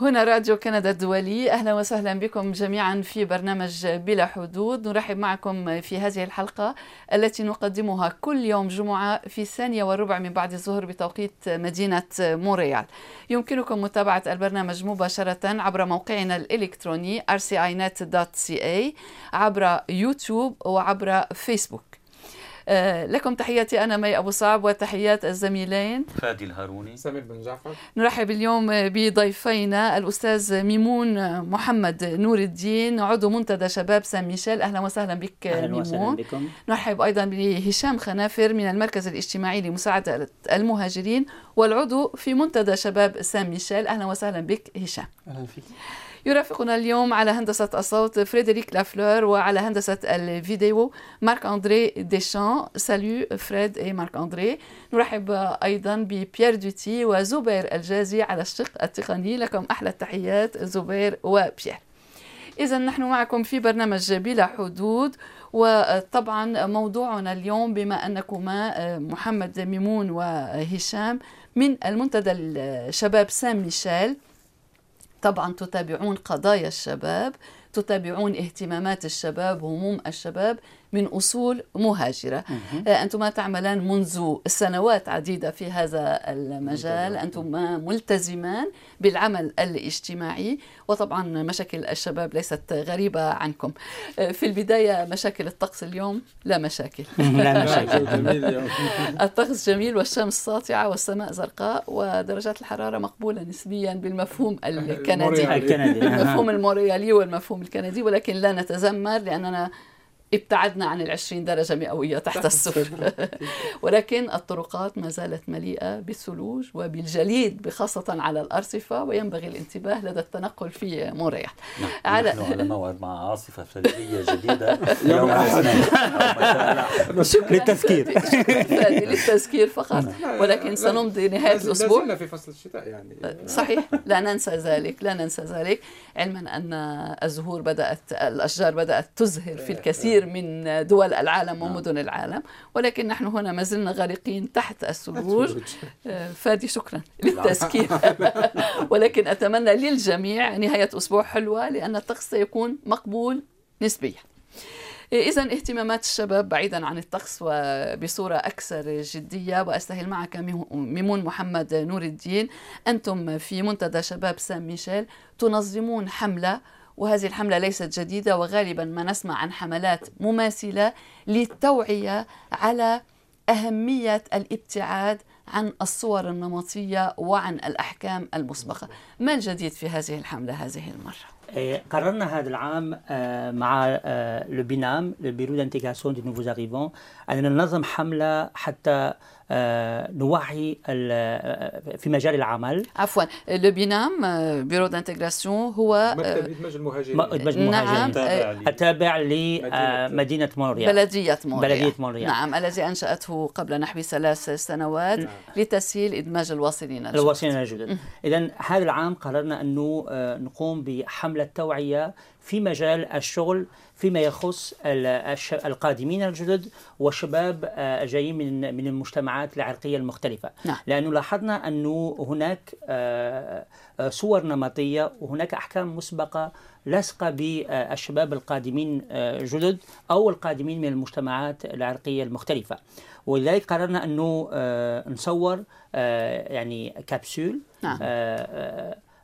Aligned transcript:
هنا 0.00 0.24
راديو 0.24 0.56
كندا 0.56 0.90
الدولي. 0.90 1.52
أهلا 1.52 1.74
وسهلا 1.74 2.14
بكم 2.14 2.52
جميعا 2.52 3.02
في 3.02 3.24
برنامج 3.24 3.86
بلا 3.86 4.26
حدود. 4.26 4.88
نرحب 4.88 5.16
معكم 5.18 5.80
في 5.80 5.98
هذه 5.98 6.24
الحلقة 6.24 6.74
التي 7.12 7.42
نقدمها 7.42 8.16
كل 8.20 8.44
يوم 8.44 8.68
جمعة 8.68 9.28
في 9.28 9.42
الثانية 9.42 9.82
والربع 9.82 10.18
من 10.18 10.32
بعد 10.32 10.52
الظهر 10.52 10.84
بتوقيت 10.84 11.32
مدينة 11.46 12.02
مونريال. 12.20 12.84
يمكنكم 13.30 13.82
متابعة 13.82 14.22
البرنامج 14.26 14.84
مباشرة 14.84 15.38
عبر 15.44 15.84
موقعنا 15.84 16.36
الإلكتروني 16.36 17.20
rcinet.ca 17.20 18.94
عبر 19.32 19.80
يوتيوب 19.88 20.56
وعبر 20.66 21.22
فيسبوك. 21.34 21.97
لكم 23.06 23.34
تحياتي 23.34 23.84
أنا 23.84 23.96
مي 23.96 24.18
أبو 24.18 24.30
صعب 24.30 24.64
وتحيات 24.64 25.24
الزميلين. 25.24 26.04
فادي 26.22 26.44
الهاروني. 26.44 26.96
سمير 26.96 27.22
بن 27.22 27.40
جعفر. 27.40 27.74
نرحب 27.96 28.30
اليوم 28.30 28.66
بضيفينا 28.70 29.98
الأستاذ 29.98 30.62
ميمون 30.62 31.40
محمد 31.40 32.04
نور 32.04 32.38
الدين 32.38 33.00
عضو 33.00 33.30
منتدى 33.30 33.68
شباب 33.68 34.04
سان 34.04 34.24
ميشيل. 34.24 34.62
أهلا 34.62 34.80
وسهلا 34.80 35.14
بك 35.14 35.46
أهلا 35.46 35.66
ميمون. 35.66 35.80
وسهلا 35.80 36.14
بكم. 36.14 36.48
نرحب 36.68 37.00
أيضا 37.00 37.24
بهشام 37.24 37.98
خنافر 37.98 38.54
من 38.54 38.70
المركز 38.70 39.08
الاجتماعي 39.08 39.60
لمساعدة 39.60 40.28
المهاجرين 40.52 41.26
والعضو 41.56 42.12
في 42.16 42.34
منتدى 42.34 42.76
شباب 42.76 43.22
سان 43.22 43.50
ميشيل. 43.50 43.86
أهلا 43.86 44.04
وسهلا 44.06 44.40
بك 44.40 44.70
هشام. 44.76 45.06
أهلا 45.28 45.46
فيك. 45.46 45.64
يرافقنا 46.28 46.76
اليوم 46.76 47.12
على 47.14 47.30
هندسة 47.30 47.70
الصوت 47.74 48.20
فريدريك 48.20 48.74
لافلور 48.74 49.24
وعلى 49.24 49.60
هندسة 49.60 49.98
الفيديو 50.04 50.92
مارك 51.22 51.46
أندري 51.46 51.88
ديشان 51.96 52.66
Salut 52.76 53.26
Fred 53.36 53.64
et 53.64 53.78
Marc-André 53.78 54.58
نرحب 54.92 55.30
أيضا 55.64 55.96
ببيير 55.96 56.54
دوتي 56.54 57.04
وزبير 57.04 57.74
الجازي 57.74 58.22
على 58.22 58.42
الشق 58.42 58.82
التقني. 58.82 59.36
لكم 59.36 59.66
أحلى 59.70 59.90
التحيات 59.90 60.64
زبير 60.64 61.18
وبيير 61.22 61.78
إذا 62.60 62.78
نحن 62.78 63.02
معكم 63.02 63.42
في 63.42 63.60
برنامج 63.60 64.12
بلا 64.14 64.46
حدود 64.46 65.16
وطبعا 65.52 66.66
موضوعنا 66.66 67.32
اليوم 67.32 67.74
بما 67.74 68.06
أنكما 68.06 68.98
محمد 68.98 69.60
ميمون 69.60 70.10
وهشام 70.10 71.18
من 71.56 71.76
المنتدى 71.84 72.32
الشباب 72.32 73.30
سان 73.30 73.56
ميشيل. 73.56 74.16
طبعا 75.22 75.52
تتابعون 75.52 76.14
قضايا 76.14 76.68
الشباب 76.68 77.34
تتابعون 77.72 78.36
اهتمامات 78.36 79.04
الشباب 79.04 79.64
هموم 79.64 80.00
الشباب. 80.06 80.58
من 80.92 81.06
أصول 81.06 81.62
مهاجرة. 81.74 82.44
آه، 82.86 83.02
أنتم 83.02 83.28
تعملان 83.28 83.88
منذ 83.88 84.34
سنوات 84.46 85.08
عديدة 85.08 85.50
في 85.50 85.70
هذا 85.70 86.20
المجال. 86.28 87.16
أنتم 87.16 87.46
ملتزمان 87.86 88.70
بالعمل 89.00 89.52
الاجتماعي 89.58 90.58
وطبعا 90.88 91.22
مشاكل 91.22 91.84
الشباب 91.84 92.34
ليست 92.34 92.72
غريبة 92.72 93.22
عنكم. 93.30 93.72
آه، 94.18 94.32
في 94.32 94.46
البداية 94.46 95.06
مشاكل 95.10 95.46
الطقس 95.46 95.82
اليوم؟ 95.82 96.22
لا 96.44 96.58
مشاكل. 96.58 97.04
لا 97.18 97.64
مشاكل. 97.64 98.08
الطقس 99.26 99.70
جميل 99.70 99.96
والشمس 99.96 100.44
ساطعة 100.44 100.88
والسماء 100.88 101.32
زرقاء 101.32 101.84
ودرجات 101.86 102.60
الحرارة 102.60 102.98
مقبولة 102.98 103.42
نسبيا 103.42 103.94
بالمفهوم. 103.94 104.56
الكندي. 104.64 105.42
المفهوم 106.06 106.50
الموريالي 106.50 107.12
والمفهوم 107.12 107.62
الكندي 107.62 108.02
ولكن 108.02 108.36
لا 108.36 108.52
نتذمر 108.52 109.18
لأننا 109.18 109.70
ابتعدنا 110.34 110.86
عن 110.86 111.00
العشرين 111.00 111.44
درجة 111.44 111.74
مئوية 111.74 112.18
تحت 112.18 112.46
الصفر 112.46 113.12
ولكن 113.82 114.30
الطرقات 114.30 114.98
ما 114.98 115.08
زالت 115.08 115.42
مليئة 115.48 116.00
بالثلوج 116.00 116.64
وبالجليد 116.74 117.68
خاصة 117.68 118.04
على 118.08 118.40
الأرصفة 118.40 119.04
وينبغي 119.04 119.46
الانتباه 119.46 120.04
لدى 120.04 120.20
التنقل 120.20 120.70
في 120.70 121.10
مونريال 121.10 121.50
على- 122.06 122.08
نحن 122.08 122.52
على 122.52 122.64
موعد 122.64 123.00
مع 123.00 123.30
عاصفة 123.30 123.64
ثلجية 123.74 124.32
جديدة. 124.32 124.78
يوم 125.16 125.30
الأثنين. 125.30 125.84
للتذكير 127.50 128.20
شكراً 128.20 128.62
فادي 128.62 129.06
للتذكير. 129.06 129.66
فقط. 129.68 130.04
ولكن 130.40 130.76
سنمضي 130.76 131.28
نهاية 131.28 131.56
لا 131.56 131.62
الأسبوع. 131.64 132.00
زلنا 132.02 132.14
في 132.14 132.26
فصل 132.26 132.52
الشتاء 132.52 132.88
يعني. 132.88 133.16
صحيح. 133.46 133.84
لا 134.06 134.20
ننسى 134.20 134.50
ذلك 134.56 134.96
لا 135.02 135.14
ننسى 135.14 135.42
ذلك. 135.42 135.80
علما 136.16 136.56
أن 136.56 136.72
الزهور 137.22 137.62
بدأت 137.62 138.12
الأشجار 138.12 138.74
بدأت 138.74 139.08
تزهر 139.16 139.56
في 139.56 139.72
الكثير. 139.72 140.17
من 140.26 140.86
دول 140.86 141.14
العالم 141.14 141.62
ومدن 141.62 141.98
العالم 141.98 142.42
ولكن 142.74 143.06
نحن 143.06 143.26
هنا 143.26 143.52
ما 143.52 143.62
زلنا 143.62 143.90
غارقين 143.90 144.52
تحت 144.52 144.84
الثلوج 144.84 145.56
آه، 146.06 146.32
فادي 146.32 146.68
شكرا 146.68 147.00
للتذكير. 147.24 147.88
ولكن 148.90 149.26
أتمنى 149.26 149.74
للجميع 149.74 150.56
نهاية 150.56 150.90
أسبوع 150.94 151.22
حلوة 151.22 151.68
لأن 151.68 151.96
الطقس 151.96 152.30
سيكون 152.30 152.78
مقبول 152.86 153.42
نسبيا. 153.82 154.20
إذا 155.12 155.42
اهتمامات 155.42 156.02
الشباب 156.04 156.48
بعيدا 156.48 156.86
عن 156.86 156.98
الطقس 156.98 157.38
وبصورة 157.40 158.34
أكثر 158.34 159.00
جدية 159.02 159.62
وأستهل 159.62 160.08
معك 160.08 160.36
ميمون 160.70 161.24
محمد 161.24 161.74
نور 161.74 162.02
الدين. 162.02 162.48
أنتم 162.88 163.38
في 163.38 163.62
منتدى 163.62 164.02
شباب 164.02 164.38
سان 164.38 164.66
ميشيل 164.66 165.06
تنظمون 165.38 166.08
حملة 166.08 166.60
وهذه 166.98 167.26
الحملة 167.26 167.58
ليست 167.58 168.00
جديدة 168.00 168.38
وغالبا 168.38 168.84
ما 168.84 169.02
نسمع 169.02 169.34
عن 169.34 169.52
حملات 169.52 170.08
مماثلة 170.20 170.92
للتوعية 171.26 172.26
على 172.52 173.02
أهمية 173.48 174.24
الابتعاد 174.34 175.22
عن 175.48 175.72
الصور 175.82 176.30
النمطية 176.30 177.14
وعن 177.18 177.54
الأحكام 177.54 178.28
المسبقة 178.34 178.88
ما 179.20 179.34
الجديد 179.34 179.72
في 179.72 179.88
هذه 179.88 180.18
الحملة 180.18 180.52
هذه 180.52 180.90
المرة؟ 180.90 181.37
إيه، 181.56 181.82
قررنا 181.90 182.38
هذا 182.38 182.48
العام 182.48 183.00
آه، 183.08 183.50
مع 183.50 183.88
le 184.48 184.62
BINAM 184.62 185.14
le 185.20 185.32
Bureau 185.32 185.56
d'intégration 185.56 186.14
des 186.14 186.22
nouveaux 186.22 186.48
arrivants 186.48 186.90
أن 187.30 187.42
ننظم 187.42 187.84
حملة 187.84 188.50
حتى 188.54 189.12
آه، 189.50 190.10
نوعي 190.12 190.78
آه، 190.86 191.96
في 191.96 192.10
مجال 192.10 192.34
العمل. 192.34 192.86
عفوا. 192.96 193.22
le 193.48 193.70
BINAM 193.70 194.10
Bureau 194.68 194.86
d'intégration 194.86 195.72
هو 195.72 196.14
مكتب 196.18 196.44
إدماج 196.50 196.74
المهاجرين. 196.74 197.16
ما- 197.16 197.34
إدماج 197.34 197.58
نعم. 197.58 198.10
المهاجرين. 198.10 198.18
آه، 198.66 198.68
التابع 198.70 199.16
لمدينة 199.16 200.48
مونريال 200.56 200.92
بلدية 200.92 201.38
مونريال 201.44 201.78
بلدية 201.80 201.94
مونريال. 201.98 202.26
نعم 202.26 202.54
الذي 202.54 202.86
أنشأته 202.86 203.46
قبل 203.54 203.80
نحو 203.80 204.00
ثلاث 204.00 204.50
سنوات 204.50 205.18
لتسهيل 205.56 206.14
إدماج 206.14 206.52
الواصلين 206.52 207.06
الجدد. 207.06 207.20
الواصلين 207.20 207.56
الجدد. 207.56 207.98
اذا 208.24 208.50
هذا 208.66 208.82
العام 208.84 209.14
قررنا 209.14 209.60
أنه 209.60 210.04
نقوم 210.36 210.82
بحملة 210.84 211.37
توعيه 211.44 212.14
في 212.40 212.60
مجال 212.60 213.12
الشغل 213.12 213.66
فيما 213.96 214.20
يخص 214.20 214.74
القادمين 215.64 216.22
الجدد 216.22 216.68
والشباب 216.98 217.64
آه، 217.64 218.02
الجايين 218.02 218.38
من 218.38 218.74
من 218.74 218.86
المجتمعات 218.86 219.56
العرقية 219.56 219.96
المختلفة 219.96 220.50
نعم. 220.64 220.76
لأنه 220.86 221.12
لاحظنا 221.12 221.68
انه 221.68 222.16
هناك 222.28 222.74
آه، 222.84 223.66
آه، 224.00 224.08
صور 224.08 224.46
نمطية 224.46 225.12
وهناك 225.20 225.54
أحكام 225.54 225.96
مسبقة 225.96 226.52
لاصقه 226.86 227.30
بالشباب 227.30 228.32
القادمين 228.32 228.98
جدد 229.42 229.78
أو 230.10 230.30
القادمين 230.30 230.80
من 230.80 230.88
المجتمعات 230.88 231.64
العرقية 231.64 232.22
المختلفة 232.22 232.78
ولذلك 233.26 233.72
قررنا 233.72 234.04
آه، 234.52 235.08
نصور 235.08 235.64
يعني 235.94 237.04
كبسول 237.06 237.60
نعم. 237.82 237.98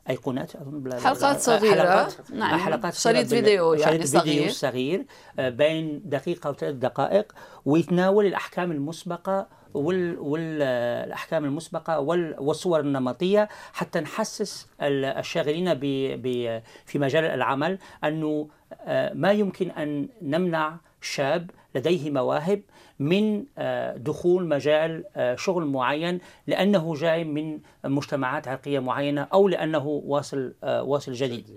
أيقونات 0.09 0.57
بلا- 0.57 0.99
حلقات 0.99 1.39
صغيرة. 1.39 1.81
حلقات 1.81 2.13
نعم. 2.33 2.59
حلقات 2.59 2.93
شريط 2.93 3.27
فيديو 3.27 3.73
يعني 3.73 3.85
شريط 3.85 4.07
فيديو 4.23 4.49
صغير. 4.49 4.49
صغير 4.49 5.05
آه، 5.39 5.49
بين 5.49 6.01
دقيقة 6.05 6.49
وثلاث 6.49 6.75
دقائق 6.75 7.31
ويتناول 7.65 8.25
الأحكام 8.25 8.71
المسبقة 8.71 9.47
وال 9.73 10.19
والأحكام 10.19 11.45
المسبقة 11.45 11.99
وال- 11.99 12.35
والصور 12.39 12.79
النمطية 12.79 13.49
حتى 13.73 13.99
نحسس 13.99 14.67
ال- 14.81 15.05
الشاغلين 15.05 15.73
ب 15.73 15.79
ب 16.21 16.61
في 16.85 16.99
مجال 16.99 17.23
العمل 17.25 17.77
أنه 18.03 18.47
آه، 18.81 19.13
ما 19.13 19.31
يمكن 19.31 19.71
أن 19.71 20.07
نمنع 20.21 20.75
شاب 21.01 21.49
لديه 21.75 22.11
مواهب 22.11 22.61
من 22.99 23.45
آه، 23.57 23.97
دخول 23.97 24.47
مجال 24.47 25.03
آه، 25.15 25.35
شغل 25.35 25.65
معين 25.65 26.19
لأنه 26.47 26.95
جاي 26.95 27.23
من 27.23 27.59
مجتمعات 27.85 28.47
عرقية 28.47 28.79
معينة 28.79 29.27
أو 29.33 29.47
لأنه 29.47 29.87
واصل 29.87 30.53
آه، 30.63 30.83
واصل 30.83 31.13
جديد. 31.13 31.49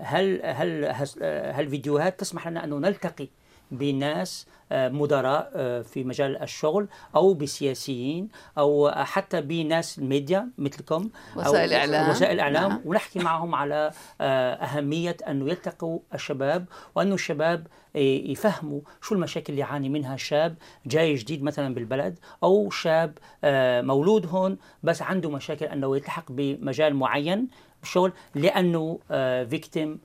هل 0.00 0.40
هل 0.44 0.84
هل- 0.84 1.22
هالفيديوهات 1.24 2.20
تسمح 2.20 2.48
لنا 2.48 2.64
انه 2.64 2.78
نلتقي 2.78 3.28
بناس 3.72 4.46
آه، 4.72 4.88
مدراء 4.88 5.50
آه، 5.54 5.82
في 5.82 6.04
مجال 6.04 6.42
الشغل 6.42 6.88
أو 7.16 7.34
بسياسيين 7.34 8.28
أو 8.58 8.90
حتى 8.94 9.40
بناس 9.40 9.98
الميديا 9.98 10.48
مثلكم 10.58 11.10
وسائل 11.36 11.72
إعلام. 11.72 12.10
وسائل 12.10 12.40
اعلام 12.40 12.68
نعم. 12.68 12.80
ونحكي 12.84 13.18
معهم 13.18 13.54
على 13.54 13.90
آه، 14.20 14.54
أهمية 14.54 15.16
انه 15.28 15.50
يلتقوا 15.50 15.98
الشباب 16.14 16.64
وانه 16.94 17.14
الشباب 17.14 17.66
يفهموا 17.94 18.80
شو 19.02 19.14
المشاكل 19.14 19.52
اللي 19.52 19.60
يعاني 19.60 19.88
منها 19.88 20.16
شاب 20.16 20.54
جاي 20.86 21.14
جديد 21.14 21.42
مثلا 21.42 21.74
بالبلد 21.74 22.18
أو 22.42 22.70
شاب 22.70 23.18
مولود 23.84 24.26
هون 24.26 24.58
بس 24.82 25.02
عنده 25.02 25.30
مشاكل 25.30 25.66
أنه 25.66 25.96
يلتحق 25.96 26.32
بمجال 26.32 26.94
معين 26.94 27.48
بالشغل 27.80 28.12
لأنه 28.34 28.98
فيكتيم 29.50 30.00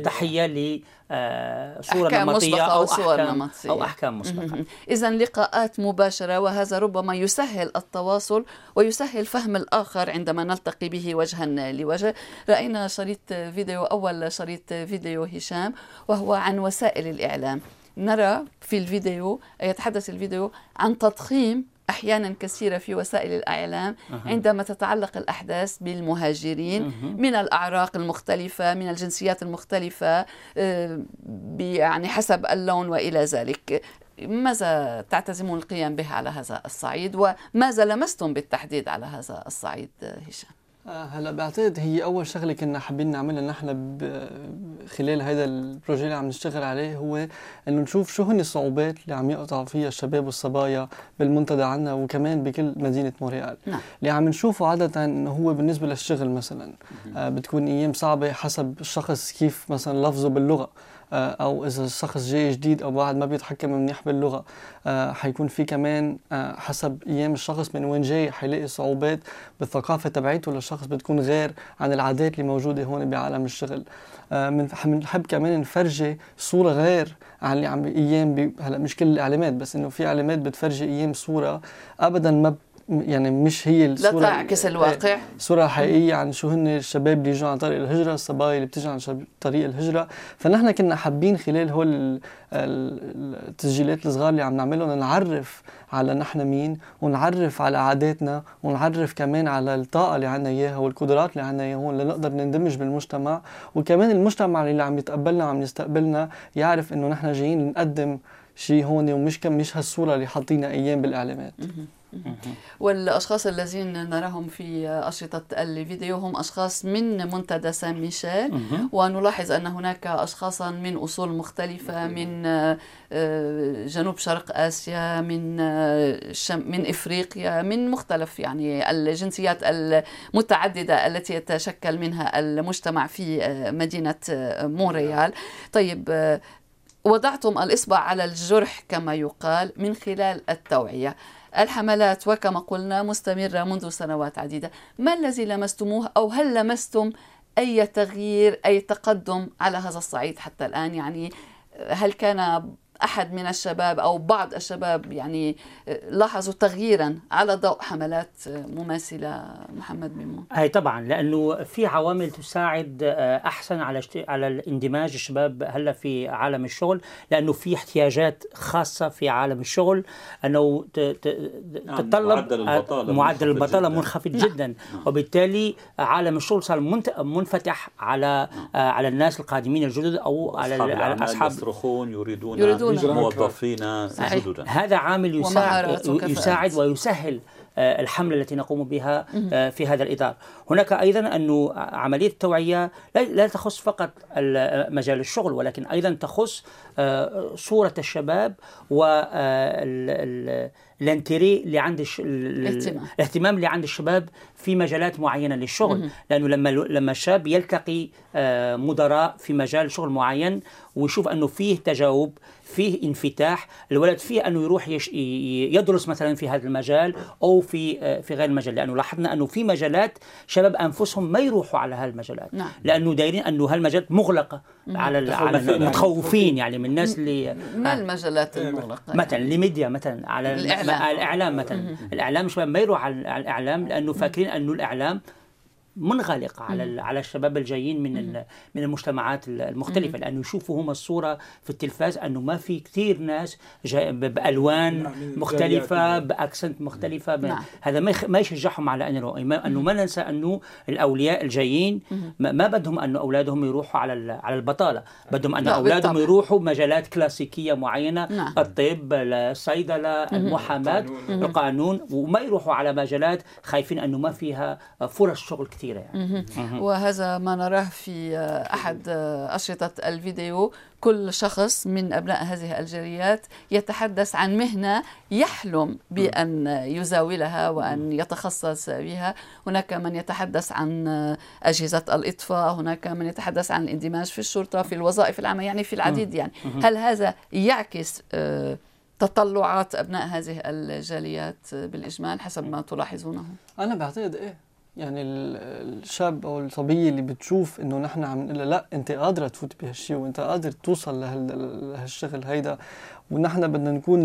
ضحيه 0.00 0.46
لصوره 0.46 2.06
أحكام 2.06 2.30
نمطية 2.30 2.48
مسبقة 2.48 2.62
أو 2.62 2.84
أحكام 2.84 3.36
نمطية. 3.36 3.70
أو 3.70 3.82
أحكام 3.82 4.18
مسبقة. 4.18 4.64
إذا 4.90 5.10
لقاءات 5.10 5.80
مباشرة 5.80 6.38
وهذا 6.38 6.78
ربما 6.78 7.14
يسهل 7.14 7.70
التواصل 7.76 8.44
ويسهل 8.74 9.26
فهم 9.26 9.56
الآخر 9.56 10.10
عندما 10.10 10.44
نلتقي 10.44 10.88
به 10.88 11.14
وجها 11.14 11.72
لوجه. 11.72 12.14
رأينا 12.48 12.88
شريط 12.88 13.20
فيديو 13.28 13.84
أول 13.84 14.32
شريط 14.32 14.68
فيديو 14.72 15.24
هشام 15.24 15.74
وهو 16.08 16.34
عن 16.34 16.58
وسائل 16.58 17.06
الإعلام. 17.06 17.60
نرى 17.96 18.44
في 18.60 18.78
الفيديو 18.78 19.40
يتحدث 19.62 20.10
الفيديو 20.10 20.52
عن 20.76 20.98
تضخيم 20.98 21.75
أحيانا 21.90 22.34
كثيرة 22.40 22.78
في 22.78 22.94
وسائل 22.94 23.32
الإعلام 23.32 23.96
عندما 24.26 24.62
تتعلق 24.62 25.16
الأحداث 25.16 25.78
بالمهاجرين 25.80 26.92
من 27.18 27.34
الأعراق 27.34 27.96
المختلفة 27.96 28.74
من 28.74 28.88
الجنسيات 28.88 29.42
المختلفة 29.42 30.26
آه، 30.56 31.02
يعني 31.58 32.08
حسب 32.08 32.46
اللون 32.46 32.88
وإلى 32.88 33.24
ذلك. 33.24 33.82
ماذا 34.22 35.04
تعتزمون 35.10 35.58
القيام 35.58 35.96
به 35.96 36.12
على 36.12 36.30
هذا 36.30 36.62
الصعيد؟ 36.66 37.16
وماذا 37.16 37.84
لمستم 37.84 38.34
بالتحديد 38.34 38.88
على 38.88 39.06
هذا 39.06 39.44
الصعيد 39.46 39.90
آه، 40.02 40.18
هشام؟ 40.28 40.50
هلا 40.88 41.30
بعتقد 41.30 41.78
هي 41.78 42.04
أول 42.04 42.26
شغلة 42.26 42.52
كنا 42.52 42.78
حابين 42.78 43.10
نعملها 43.10 43.42
نحن 43.42 43.66
خلال 44.96 45.22
هذا 45.22 45.44
البروجي 45.44 46.04
اللي 46.04 46.14
عم 46.14 46.26
نشتغل 46.26 46.62
عليه 46.62 46.96
هو 46.96 47.16
إنه 47.68 47.82
نشوف 47.82 48.12
شو 48.12 48.22
هن 48.22 48.40
الصعوبات 48.40 48.94
اللي 49.04 49.14
عم 49.14 49.30
يقطع 49.30 49.64
فيها 49.64 49.88
الشباب 49.88 50.26
والصبايا 50.26 50.88
بالمنتدى 51.18 51.62
عنا 51.62 51.92
وكمان 51.92 52.42
بكل 52.42 52.72
مدينة 52.76 53.12
مونريال 53.20 53.56
نعم. 53.66 53.80
اللي 54.00 54.10
عم 54.10 54.28
نشوفه 54.28 54.66
عادة 54.66 55.04
إنه 55.04 55.30
هو 55.30 55.54
بالنسبة 55.54 55.86
للشغل 55.86 56.30
مثلا 56.30 56.72
آه 57.16 57.28
بتكون 57.28 57.66
أيام 57.66 57.92
صعبة 57.92 58.32
حسب 58.32 58.74
الشخص 58.80 59.32
كيف 59.32 59.70
مثلا 59.70 60.08
لفظه 60.08 60.28
باللغة 60.28 60.62
آه، 60.62 60.68
أو 61.12 61.66
إذا 61.66 61.84
الشخص 61.84 62.26
جاي 62.28 62.50
جديد 62.50 62.82
أو 62.82 62.98
واحد 62.98 63.16
ما 63.16 63.26
بيتحكم 63.26 63.70
منيح 63.70 64.02
باللغة 64.06 64.44
آه، 64.86 65.12
حيكون 65.12 65.48
في 65.48 65.64
كمان 65.64 66.18
آه، 66.32 66.56
حسب 66.56 67.02
أيام 67.06 67.32
الشخص 67.32 67.74
من 67.74 67.84
وين 67.84 68.02
جاي 68.02 68.30
حيلاقي 68.30 68.66
صعوبات 68.66 69.20
بالثقافة 69.60 70.10
تبعيته 70.10 70.52
للشخص 70.52 70.86
بتكون 70.86 71.20
غير 71.20 71.52
عن 71.80 71.92
العادات 71.92 72.32
اللي 72.34 72.42
موجودة 72.48 72.84
هون 72.84 73.10
بعالم 73.10 73.44
الشغل. 73.44 73.84
آه، 74.32 74.50
بنحب 74.84 75.26
كمان 75.26 75.60
نفرجي 75.60 76.18
صورة 76.38 76.72
غير 76.72 77.14
عن 77.42 77.56
اللي 77.56 77.66
عم 77.66 77.84
أيام 77.84 78.52
هلأ 78.60 78.78
مش 78.78 78.96
كل 78.96 79.06
الإعلامات 79.06 79.52
بس 79.52 79.76
إنه 79.76 79.88
في 79.88 80.06
إعلامات 80.06 80.38
بتفرجي 80.38 80.84
أيام 80.84 81.12
صورة 81.12 81.60
ابدا 82.00 82.30
ما 82.30 82.54
يعني 82.88 83.30
مش 83.30 83.68
هي 83.68 83.86
لا 83.86 83.92
الصورة 83.92 84.20
تعكس 84.22 84.66
الواقع. 84.66 85.16
صورة 85.38 85.66
حقيقية 85.66 86.14
عن 86.14 86.32
شو 86.32 86.48
هن 86.48 86.66
الشباب 86.66 87.18
اللي 87.18 87.30
يجوا 87.30 87.48
عن 87.48 87.58
طريق 87.58 87.78
الهجرة 87.78 88.14
الصبايا 88.14 88.56
اللي 88.56 88.66
بتيجي 88.66 88.88
عن 88.88 88.98
طريق 89.40 89.64
الهجرة. 89.64 90.08
فنحن 90.38 90.70
كنا 90.70 90.94
حابين 90.96 91.36
خلال 91.36 91.70
هول 91.70 91.86
ال- 91.86 92.20
ال- 92.52 93.48
التسجيلات 93.48 94.06
الصغار 94.06 94.28
اللي 94.28 94.42
عم 94.42 94.56
نعملهم 94.56 94.98
نعرف 94.98 95.62
على 95.92 96.14
نحن 96.14 96.44
مين 96.46 96.78
ونعرف 97.02 97.62
على 97.62 97.78
عاداتنا 97.78 98.42
ونعرف 98.62 99.12
كمان 99.12 99.48
على 99.48 99.74
الطاقة 99.74 100.16
اللي 100.16 100.26
عنا 100.26 100.48
إياها 100.48 100.76
والقدرات 100.76 101.30
اللي 101.30 101.42
عنا 101.42 101.62
إياها 101.62 101.92
لنقدر 101.92 102.32
نندمج 102.32 102.76
بالمجتمع. 102.76 103.40
وكمان 103.74 104.10
المجتمع 104.10 104.66
اللي 104.70 104.82
عم 104.82 104.98
يتقبلنا 104.98 105.44
وعم 105.46 105.62
يستقبلنا 105.62 106.28
يعرف 106.56 106.92
إنه 106.92 107.08
نحن 107.08 107.32
جايين 107.32 107.68
نقدم 107.68 108.18
شيء 108.56 108.84
هون 108.84 109.12
ومش 109.12 109.40
كم 109.40 109.52
مش 109.52 109.76
هالصورة 109.76 110.14
اللي 110.14 110.26
حاطينها 110.26 110.70
أيام 110.70 111.02
بالإعلامات. 111.02 111.52
والأشخاص 112.80 113.46
الذين 113.46 114.10
نراهم 114.10 114.48
في 114.48 114.88
اشرطه 114.88 115.42
الفيديو 115.62 116.16
هم 116.16 116.36
أشخاص 116.36 116.84
من 116.84 117.34
منتدى 117.34 117.72
سان 117.72 118.00
ميشيل. 118.00 118.60
ونلاحظ 118.92 119.52
أن 119.52 119.66
هناك 119.66 120.06
اشخاصا 120.06 120.70
من 120.70 120.96
أصول 120.96 121.28
مختلفة 121.28 122.06
من 122.06 122.46
آه، 122.46 123.86
جنوب 123.86 124.18
شرق 124.18 124.58
آسيا 124.58 125.20
من 125.20 125.60
آه، 125.60 126.20
من 126.50 126.86
إفريقيا 126.86 127.62
من 127.62 127.90
مختلف 127.90 128.38
يعني 128.40 128.90
الجنسيات 128.90 129.58
المتعددة 129.62 131.06
التي 131.06 131.34
يتشكل 131.34 131.98
منها 131.98 132.38
المجتمع 132.38 133.06
في 133.06 133.44
آه، 133.44 133.70
مدينة 133.70 134.14
مونريال. 134.62 135.32
طيب 135.72 136.38
وضعتم 137.04 137.58
الإصبع 137.58 137.98
على 137.98 138.24
الجرح 138.24 138.82
كما 138.88 139.14
يقال 139.14 139.72
من 139.76 139.94
خلال 139.94 140.40
التوعية. 140.50 141.16
الحملات 141.58 142.28
وكما 142.28 142.60
قلنا 142.60 143.02
مستمرة 143.02 143.64
منذ 143.64 143.88
سنوات 143.88 144.38
عديدة. 144.38 144.70
ما 144.98 145.14
الذي 145.14 145.44
لمستموه 145.44 146.10
أو 146.16 146.28
هل 146.28 146.54
لمستم 146.54 147.12
أي 147.58 147.86
تغيير 147.86 148.60
أي 148.66 148.80
تقدم 148.80 149.48
على 149.60 149.76
هذا 149.76 149.98
الصعيد 149.98 150.38
حتى 150.38 150.66
الآن؟ 150.66 150.94
يعني 150.94 151.30
هل 151.88 152.12
كان 152.12 152.70
أحد 153.04 153.32
من 153.32 153.46
الشباب 153.46 153.98
أو 154.00 154.18
بعض 154.18 154.54
الشباب 154.54 155.12
يعني 155.12 155.56
لاحظوا 156.08 156.52
تغييرا 156.60 157.18
على 157.30 157.54
ضوء 157.54 157.82
حملات 157.82 158.30
مماثلة 158.46 159.44
محمد 159.76 160.16
ميمون 160.16 160.44
هي 160.52 160.68
طبعا 160.68 161.00
لأنه 161.00 161.62
في 161.64 161.86
عوامل 161.86 162.30
تساعد 162.30 163.00
آه، 163.02 163.36
أحسن 163.46 163.80
على 163.80 164.00
على 164.28 164.46
الاندماج 164.48 165.12
الشباب 165.12 165.62
هلأ 165.68 165.92
في 165.92 166.28
عالم 166.28 166.64
الشغل 166.64 167.00
لأنه 167.30 167.52
في 167.52 167.74
احتياجات 167.74 168.44
خاصة 168.54 169.08
في 169.08 169.28
عالم 169.28 169.60
الشغل 169.60 170.04
أنه 170.44 170.84
ت- 170.92 171.00
ت- 171.00 171.52
نعم، 171.84 171.96
تتطلب 171.96 172.26
معدل 172.26 172.60
البطالة 172.60 173.10
آه، 173.10 173.12
معدل 173.14 173.48
منخفض 173.48 173.62
البطالة 173.62 173.88
جداً. 173.88 173.96
منخفض 173.98 174.36
نعم. 174.36 174.46
جدا 174.48 174.74
وبالتالي 175.06 175.74
عالم 175.98 176.36
الشغل 176.36 176.62
صار 176.62 176.80
منت- 176.80 177.20
منفتح 177.20 177.90
على 177.98 178.48
آه، 178.74 178.78
على 178.90 179.08
الناس 179.08 179.40
القادمين 179.40 179.84
الجدد 179.84 180.14
أو 180.14 180.56
على 180.58 181.24
أصحاب 181.24 181.50
يصرخون 181.50 182.12
يريدون, 182.12 182.58
يريدون. 182.58 182.85
موظفين 182.94 184.08
صحيح. 184.08 184.34
جددا 184.46 184.64
هذا 184.68 184.96
عامل 184.96 185.40
يساعد. 185.40 186.00
يساعد 186.22 186.74
ويسهل 186.74 187.40
آه، 187.78 188.00
الحملة 188.00 188.36
التي 188.40 188.54
نقوم 188.54 188.84
بها 188.84 189.26
آه، 189.52 189.70
في 189.70 189.86
هذا 189.86 190.02
الإطار. 190.02 190.36
هناك 190.70 190.92
أيضا 190.92 191.20
أنه 191.20 191.72
عملية 191.76 192.26
التوعية 192.26 192.90
لا- 193.14 193.20
لا 193.24 193.46
تخص 193.46 193.78
فقط 193.80 194.10
ال- 194.36 194.94
مجال 194.94 195.20
الشغل 195.20 195.52
ولكن 195.52 195.86
أيضا 195.86 196.10
تخص 196.10 196.64
آه، 196.98 197.52
صورة 197.56 197.94
الشباب 197.98 198.54
والانتري 201.00 201.62
اللي 201.62 201.78
عند 201.78 202.06
الاهتمام. 202.18 203.04
الاهتمام 203.18 203.54
اللي 203.56 203.66
عند 203.66 203.82
الشباب 203.82 204.28
في 204.56 204.76
مجالات 204.76 205.20
معينة 205.20 205.54
للشغل. 205.54 206.10
لأنه 206.30 206.48
لما 206.48 206.68
لما 206.68 207.10
الشاب 207.12 207.46
يلتقي 207.46 208.08
مدراء 208.76 209.34
في 209.38 209.52
مجال 209.52 209.90
شغل 209.90 210.08
معين 210.08 210.60
ويشوف 210.96 211.28
أنه 211.28 211.46
فيه 211.46 211.76
تجاوب 211.78 212.38
فيه 212.76 213.02
انفتاح 213.08 213.68
الولد 213.92 214.18
فيه 214.18 214.40
أنه 214.46 214.62
يروح 214.62 214.88
يش... 214.88 215.08
ي- 215.08 215.74
يدرس 215.74 216.08
مثلا 216.08 216.34
في 216.34 216.48
هذا 216.48 216.66
المجال 216.66 217.14
أو 217.42 217.60
في 217.60 217.98
آه، 218.00 218.20
في 218.20 218.34
غير 218.34 218.44
المجال 218.48 218.74
لأنه 218.74 218.96
لاحظنا 218.96 219.32
أنه 219.32 219.46
في 219.46 219.64
مجالات 219.64 220.18
شباب 220.46 220.76
أنفسهم 220.76 221.32
ما 221.32 221.38
يروحوا 221.38 221.80
على 221.80 221.94
هالمجالات. 221.94 222.54
نعم. 222.54 222.68
لأنه 222.84 223.14
دايرين 223.14 223.42
أنه 223.42 223.64
هالمجالات 223.66 224.12
مغلقة 224.12 224.62
على 224.94 225.18
ال- 225.18 225.32
على 225.32 225.58
متخوفين 225.58 225.68
يعني. 225.72 225.84
المتخوفين 225.84 226.58
يعني 226.58 226.78
من 226.78 226.84
الناس 226.84 227.18
اللي 227.18 227.54
ما 227.76 227.92
آه، 227.92 227.98
المجالات 227.98 228.56
المغلقة 228.56 229.02
مثلا. 229.14 229.38
لميديا 229.38 229.88
مثلا 229.88 230.30
على 230.30 230.54
الإعلام. 230.54 231.16
الإعلام, 231.16 231.56
مثلا. 231.56 231.96
الإعلام 232.12 232.48
شباب 232.48 232.68
ما 232.68 232.78
يروح 232.78 233.04
على 233.04 233.28
على 233.28 233.40
الإعلام 233.42 233.88
لأنه 233.88 234.12
فاكرين 234.12 234.48
أنه 234.48 234.72
الإعلام 234.72 235.20
منغلق 235.96 236.62
على 236.62 236.82
ال- 236.84 237.00
على 237.00 237.20
الشباب 237.20 237.56
الجايين 237.56 238.02
من 238.02 238.16
ال- 238.16 238.44
من 238.74 238.82
المجتمعات 238.82 239.48
ال- 239.48 239.60
المختلفة. 239.62 240.18
لأنه 240.18 240.40
يشوفوا 240.40 240.80
هم 240.82 240.90
الصورة 240.90 241.38
في 241.62 241.70
التلفاز 241.70 242.18
أنه 242.18 242.40
ما 242.40 242.56
في 242.56 242.80
كثير 242.80 243.18
ناس 243.18 243.58
جاي 243.84 244.12
بألوان 244.12 245.02
نعم، 245.02 245.12
مختلفة. 245.36 246.18
بأكسنت 246.18 246.80
مختلفة 246.80 247.36
ب- 247.36 247.44
نعم. 247.44 247.62
هذا 247.80 248.00
ما 248.00 248.10
يخ- 248.10 248.24
ما 248.24 248.38
يشجعهم 248.38 248.88
على 248.88 249.08
أن 249.08 249.16
يروحوا. 249.16 249.40
ما- 249.40 249.66
أنه 249.66 249.80
ما 249.80 249.92
ننسى 249.92 250.20
أنه 250.20 250.60
الأولياء 250.88 251.44
الجايين 251.44 252.00
ما 252.40 252.66
بدهم 252.66 252.98
أنه 252.98 253.18
أولادهم 253.18 253.64
يروحوا 253.64 254.00
على 254.00 254.12
ال- 254.12 254.30
على 254.30 254.54
البطالة. 254.56 255.02
بدهم 255.32 255.54
ان 255.54 255.64
لا، 255.64 255.70
أولادهم 255.74 256.12
بالطبع. 256.12 256.20
يروحوا 256.34 256.60
مجالات 256.60 257.06
كلاسيكية 257.06 257.74
معينة 257.74 258.26
نعم. 258.30 258.54
الطب 258.58 259.12
الصيدلة 259.12 260.08
المحاماة 260.24 261.04
القانون. 261.28 262.00
وما 262.10 262.40
يروحوا 262.40 262.74
على 262.74 262.92
مجالات 262.92 263.42
خايفين 263.62 263.98
أنه 263.98 264.18
ما 264.18 264.30
فيها 264.30 264.78
فرص 265.08 265.38
شغل 265.40 265.66
كثيرة 265.86 266.44
يعني. 266.56 266.80
وهذا 266.80 267.38
ما 267.38 267.54
نراه 267.54 267.84
في 267.84 268.38
أحد 268.74 269.08
أشرطة 269.48 269.90
الفيديو. 270.08 270.72
كل 271.00 271.32
شخص 271.32 271.86
من 271.86 272.12
أبناء 272.12 272.44
هذه 272.44 272.78
الجاليات 272.78 273.46
يتحدث 273.70 274.34
عن 274.34 274.56
مهنة 274.56 275.02
يحلم 275.30 275.98
بأن 276.10 276.66
يزاولها 276.66 277.70
وأن 277.70 278.12
يتخصص 278.12 278.90
بها. 278.90 279.34
هناك 279.66 279.92
من 279.92 280.16
يتحدث 280.16 280.72
عن 280.72 281.08
أجهزة 281.62 282.04
الإطفاء 282.12 282.74
هناك 282.74 283.06
من 283.06 283.26
يتحدث 283.26 283.70
عن 283.70 283.84
الاندماج 283.84 284.26
في 284.26 284.38
الشرطة 284.38 284.82
في 284.82 284.94
الوظائف 284.94 285.38
العامة 285.38 285.64
يعني 285.64 285.84
في 285.84 285.92
العديد 285.92 286.34
يعني. 286.34 286.52
هل 286.82 286.96
هذا 286.96 287.34
يعكس 287.52 288.22
آه، 288.32 288.78
تطلعات 289.18 289.94
أبناء 289.94 290.26
هذه 290.26 290.62
الجاليات 290.64 291.56
بالإجمال 291.72 292.40
حسب 292.40 292.64
ما 292.64 292.80
تلاحظونه؟ 292.80 293.44
أنا 293.78 293.94
بعتقد 293.94 294.34
إيه. 294.34 294.65
يعني 294.96 295.22
ال- 295.22 295.56
الشاب 296.02 296.46
أو 296.46 296.60
الصبيه 296.60 297.08
اللي 297.08 297.22
بتشوف 297.22 297.80
إنه 297.80 297.98
نحن 297.98 298.24
عم 298.24 298.42
نقول 298.42 298.70
لا 298.70 298.86
أنت 298.92 299.12
قادرة 299.12 299.48
تفوت 299.48 299.72
بهالشيء 299.82 300.16
وأنت 300.16 300.40
قادر 300.40 300.70
توصل 300.72 301.20
لهال- 301.20 301.92
لهالشغل 301.92 302.44
هيدا 302.44 302.78
ونحن 303.30 303.66
بدنا 303.72 303.90
نكون 303.90 304.20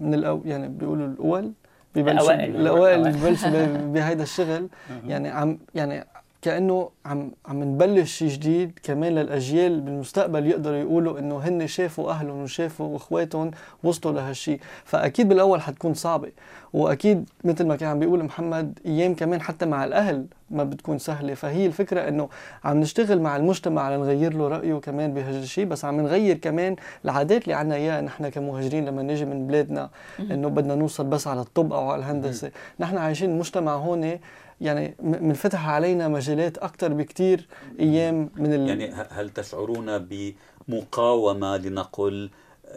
من 0.00 0.14
الأو 0.14 0.42
يعني 0.44 0.68
بيقولوا 0.68 1.06
الأول 1.06 1.52
ببلشوا. 1.94 2.18
الأوائل. 2.60 3.12
ببلشوا 3.12 3.50
بهيدا 3.92 4.22
الشغل 4.22 4.68
يعني 5.06 5.28
عم 5.28 5.58
يعني 5.74 6.04
كأنه 6.46 6.90
عم 7.06 7.30
عم 7.46 7.62
نبلش 7.64 8.12
شيء 8.12 8.28
جديد 8.28 8.78
كمان 8.82 9.14
للأجيال 9.14 9.80
بالمستقبل 9.80 10.46
يقدروا 10.46 10.76
يقولوا 10.76 11.18
إنه 11.18 11.38
هن 11.38 11.66
شافوا 11.66 12.10
أهلهم 12.10 12.42
وشافوا 12.42 12.96
إخواتهم 12.96 13.50
وصلوا 13.82 14.14
لهالشيء 14.14 14.60
فأكيد 14.84 15.28
بالأول 15.28 15.60
حتكون 15.60 15.94
صعبة. 15.94 16.28
وأكيد 16.72 17.28
مثل 17.44 17.66
ما 17.66 17.76
كان 17.76 17.88
عم 17.88 17.98
بيقول 17.98 18.24
محمد 18.24 18.78
أيام 18.86 19.14
كمان 19.14 19.40
حتى 19.40 19.66
مع 19.66 19.84
الأهل 19.84 20.26
ما 20.50 20.64
بتكون 20.64 20.98
سهلة. 20.98 21.34
فهي 21.34 21.66
الفكرة 21.66 22.08
إنه 22.08 22.28
عم 22.64 22.80
نشتغل 22.80 23.20
مع 23.20 23.36
المجتمع 23.36 23.96
لنغير 23.96 24.34
له 24.34 24.48
رأيه 24.48 24.74
كمان 24.74 25.14
بهالشيء 25.14 25.64
بس 25.64 25.84
عم 25.84 26.00
نغير 26.00 26.36
كمان 26.36 26.76
العادات 27.04 27.42
اللي 27.42 27.54
عنا 27.54 27.74
إياها 27.74 28.00
نحن 28.00 28.28
كمهاجرين 28.28 28.84
لما 28.84 29.02
نجي 29.02 29.24
من 29.24 29.46
بلادنا. 29.46 29.90
إنه 30.20 30.48
بدنا 30.48 30.74
نوصل 30.74 31.06
بس 31.06 31.26
على 31.26 31.40
الطب 31.40 31.72
أو 31.72 31.90
على 31.90 32.00
الهندسة. 32.00 32.50
نحن 32.80 32.96
عايشين 32.96 33.38
مجتمع 33.38 33.74
هون 33.74 34.18
يعني 34.60 34.96
منفتح 35.02 35.68
علينا 35.68 36.08
مجالات 36.08 36.58
أكثر 36.58 36.92
بكتير 36.92 37.48
أيام 37.80 38.30
من 38.36 38.52
ال... 38.54 38.68
يعني 38.68 38.92
هل 39.10 39.30
تشعرون 39.30 39.98
بمقاومة 39.98 41.56
لنقل 41.56 42.30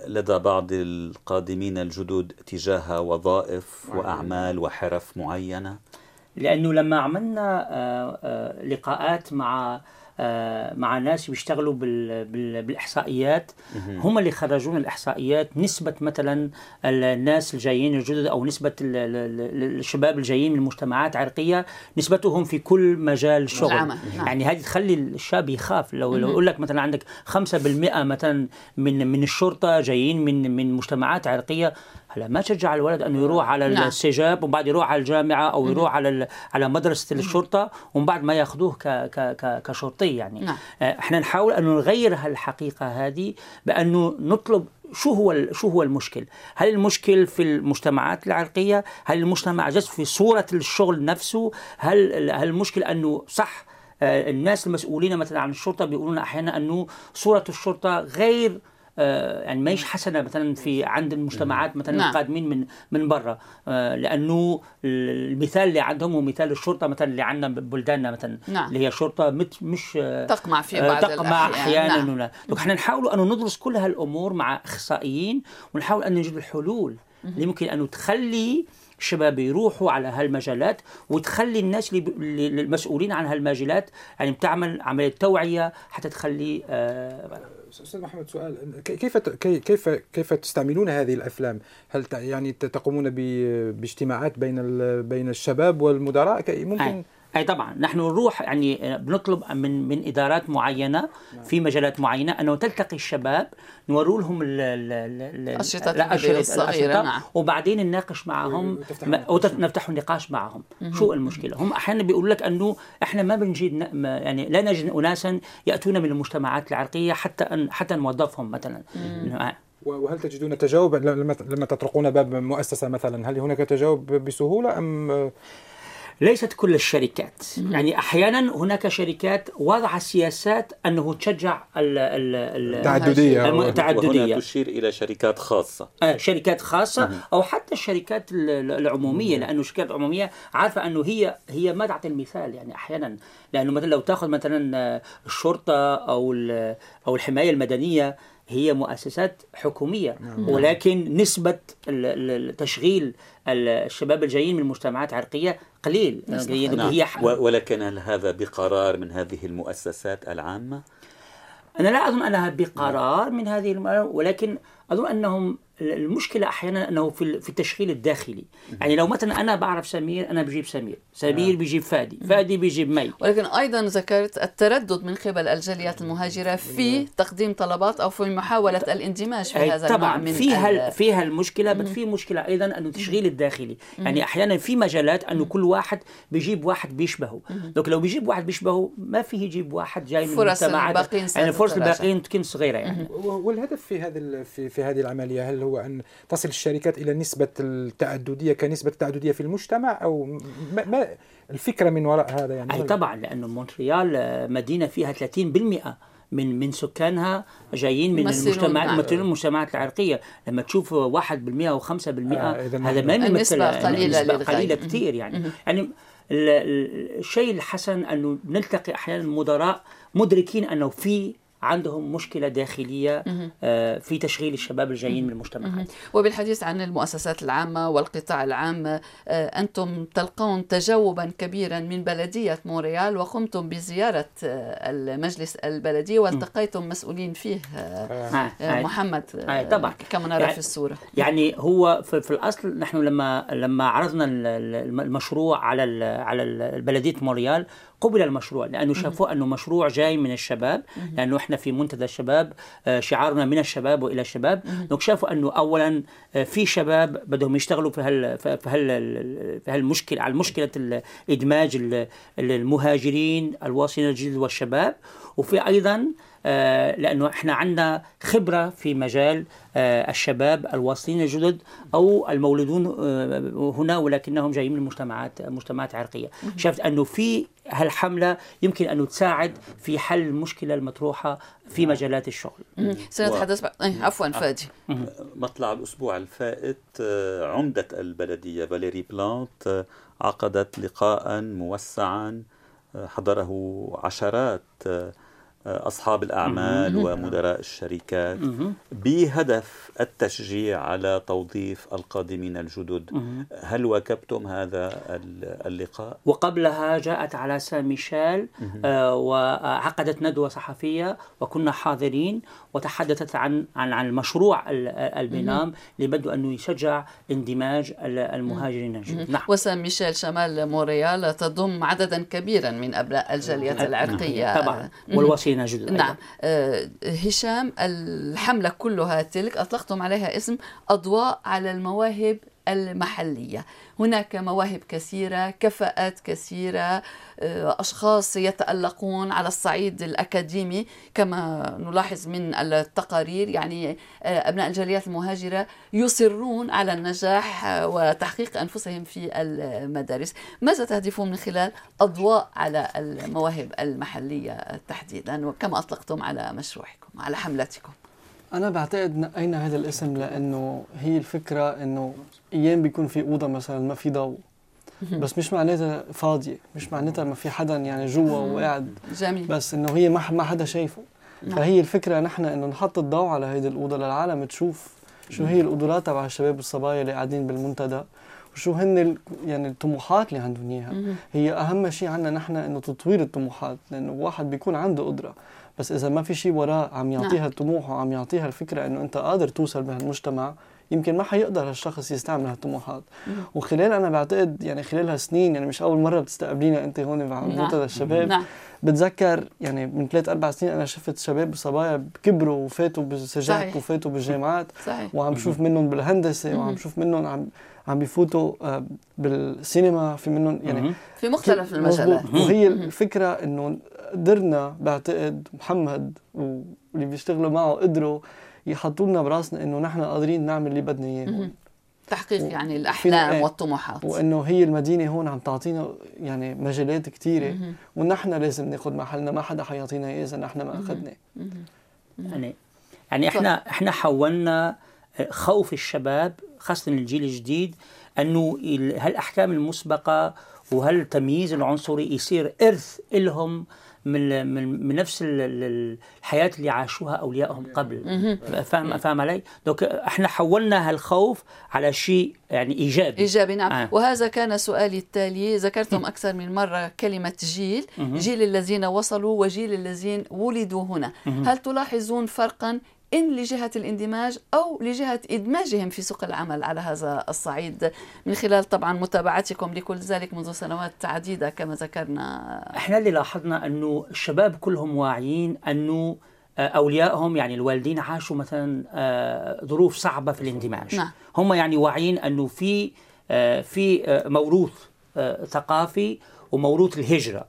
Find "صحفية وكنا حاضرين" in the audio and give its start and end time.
310.49-312.41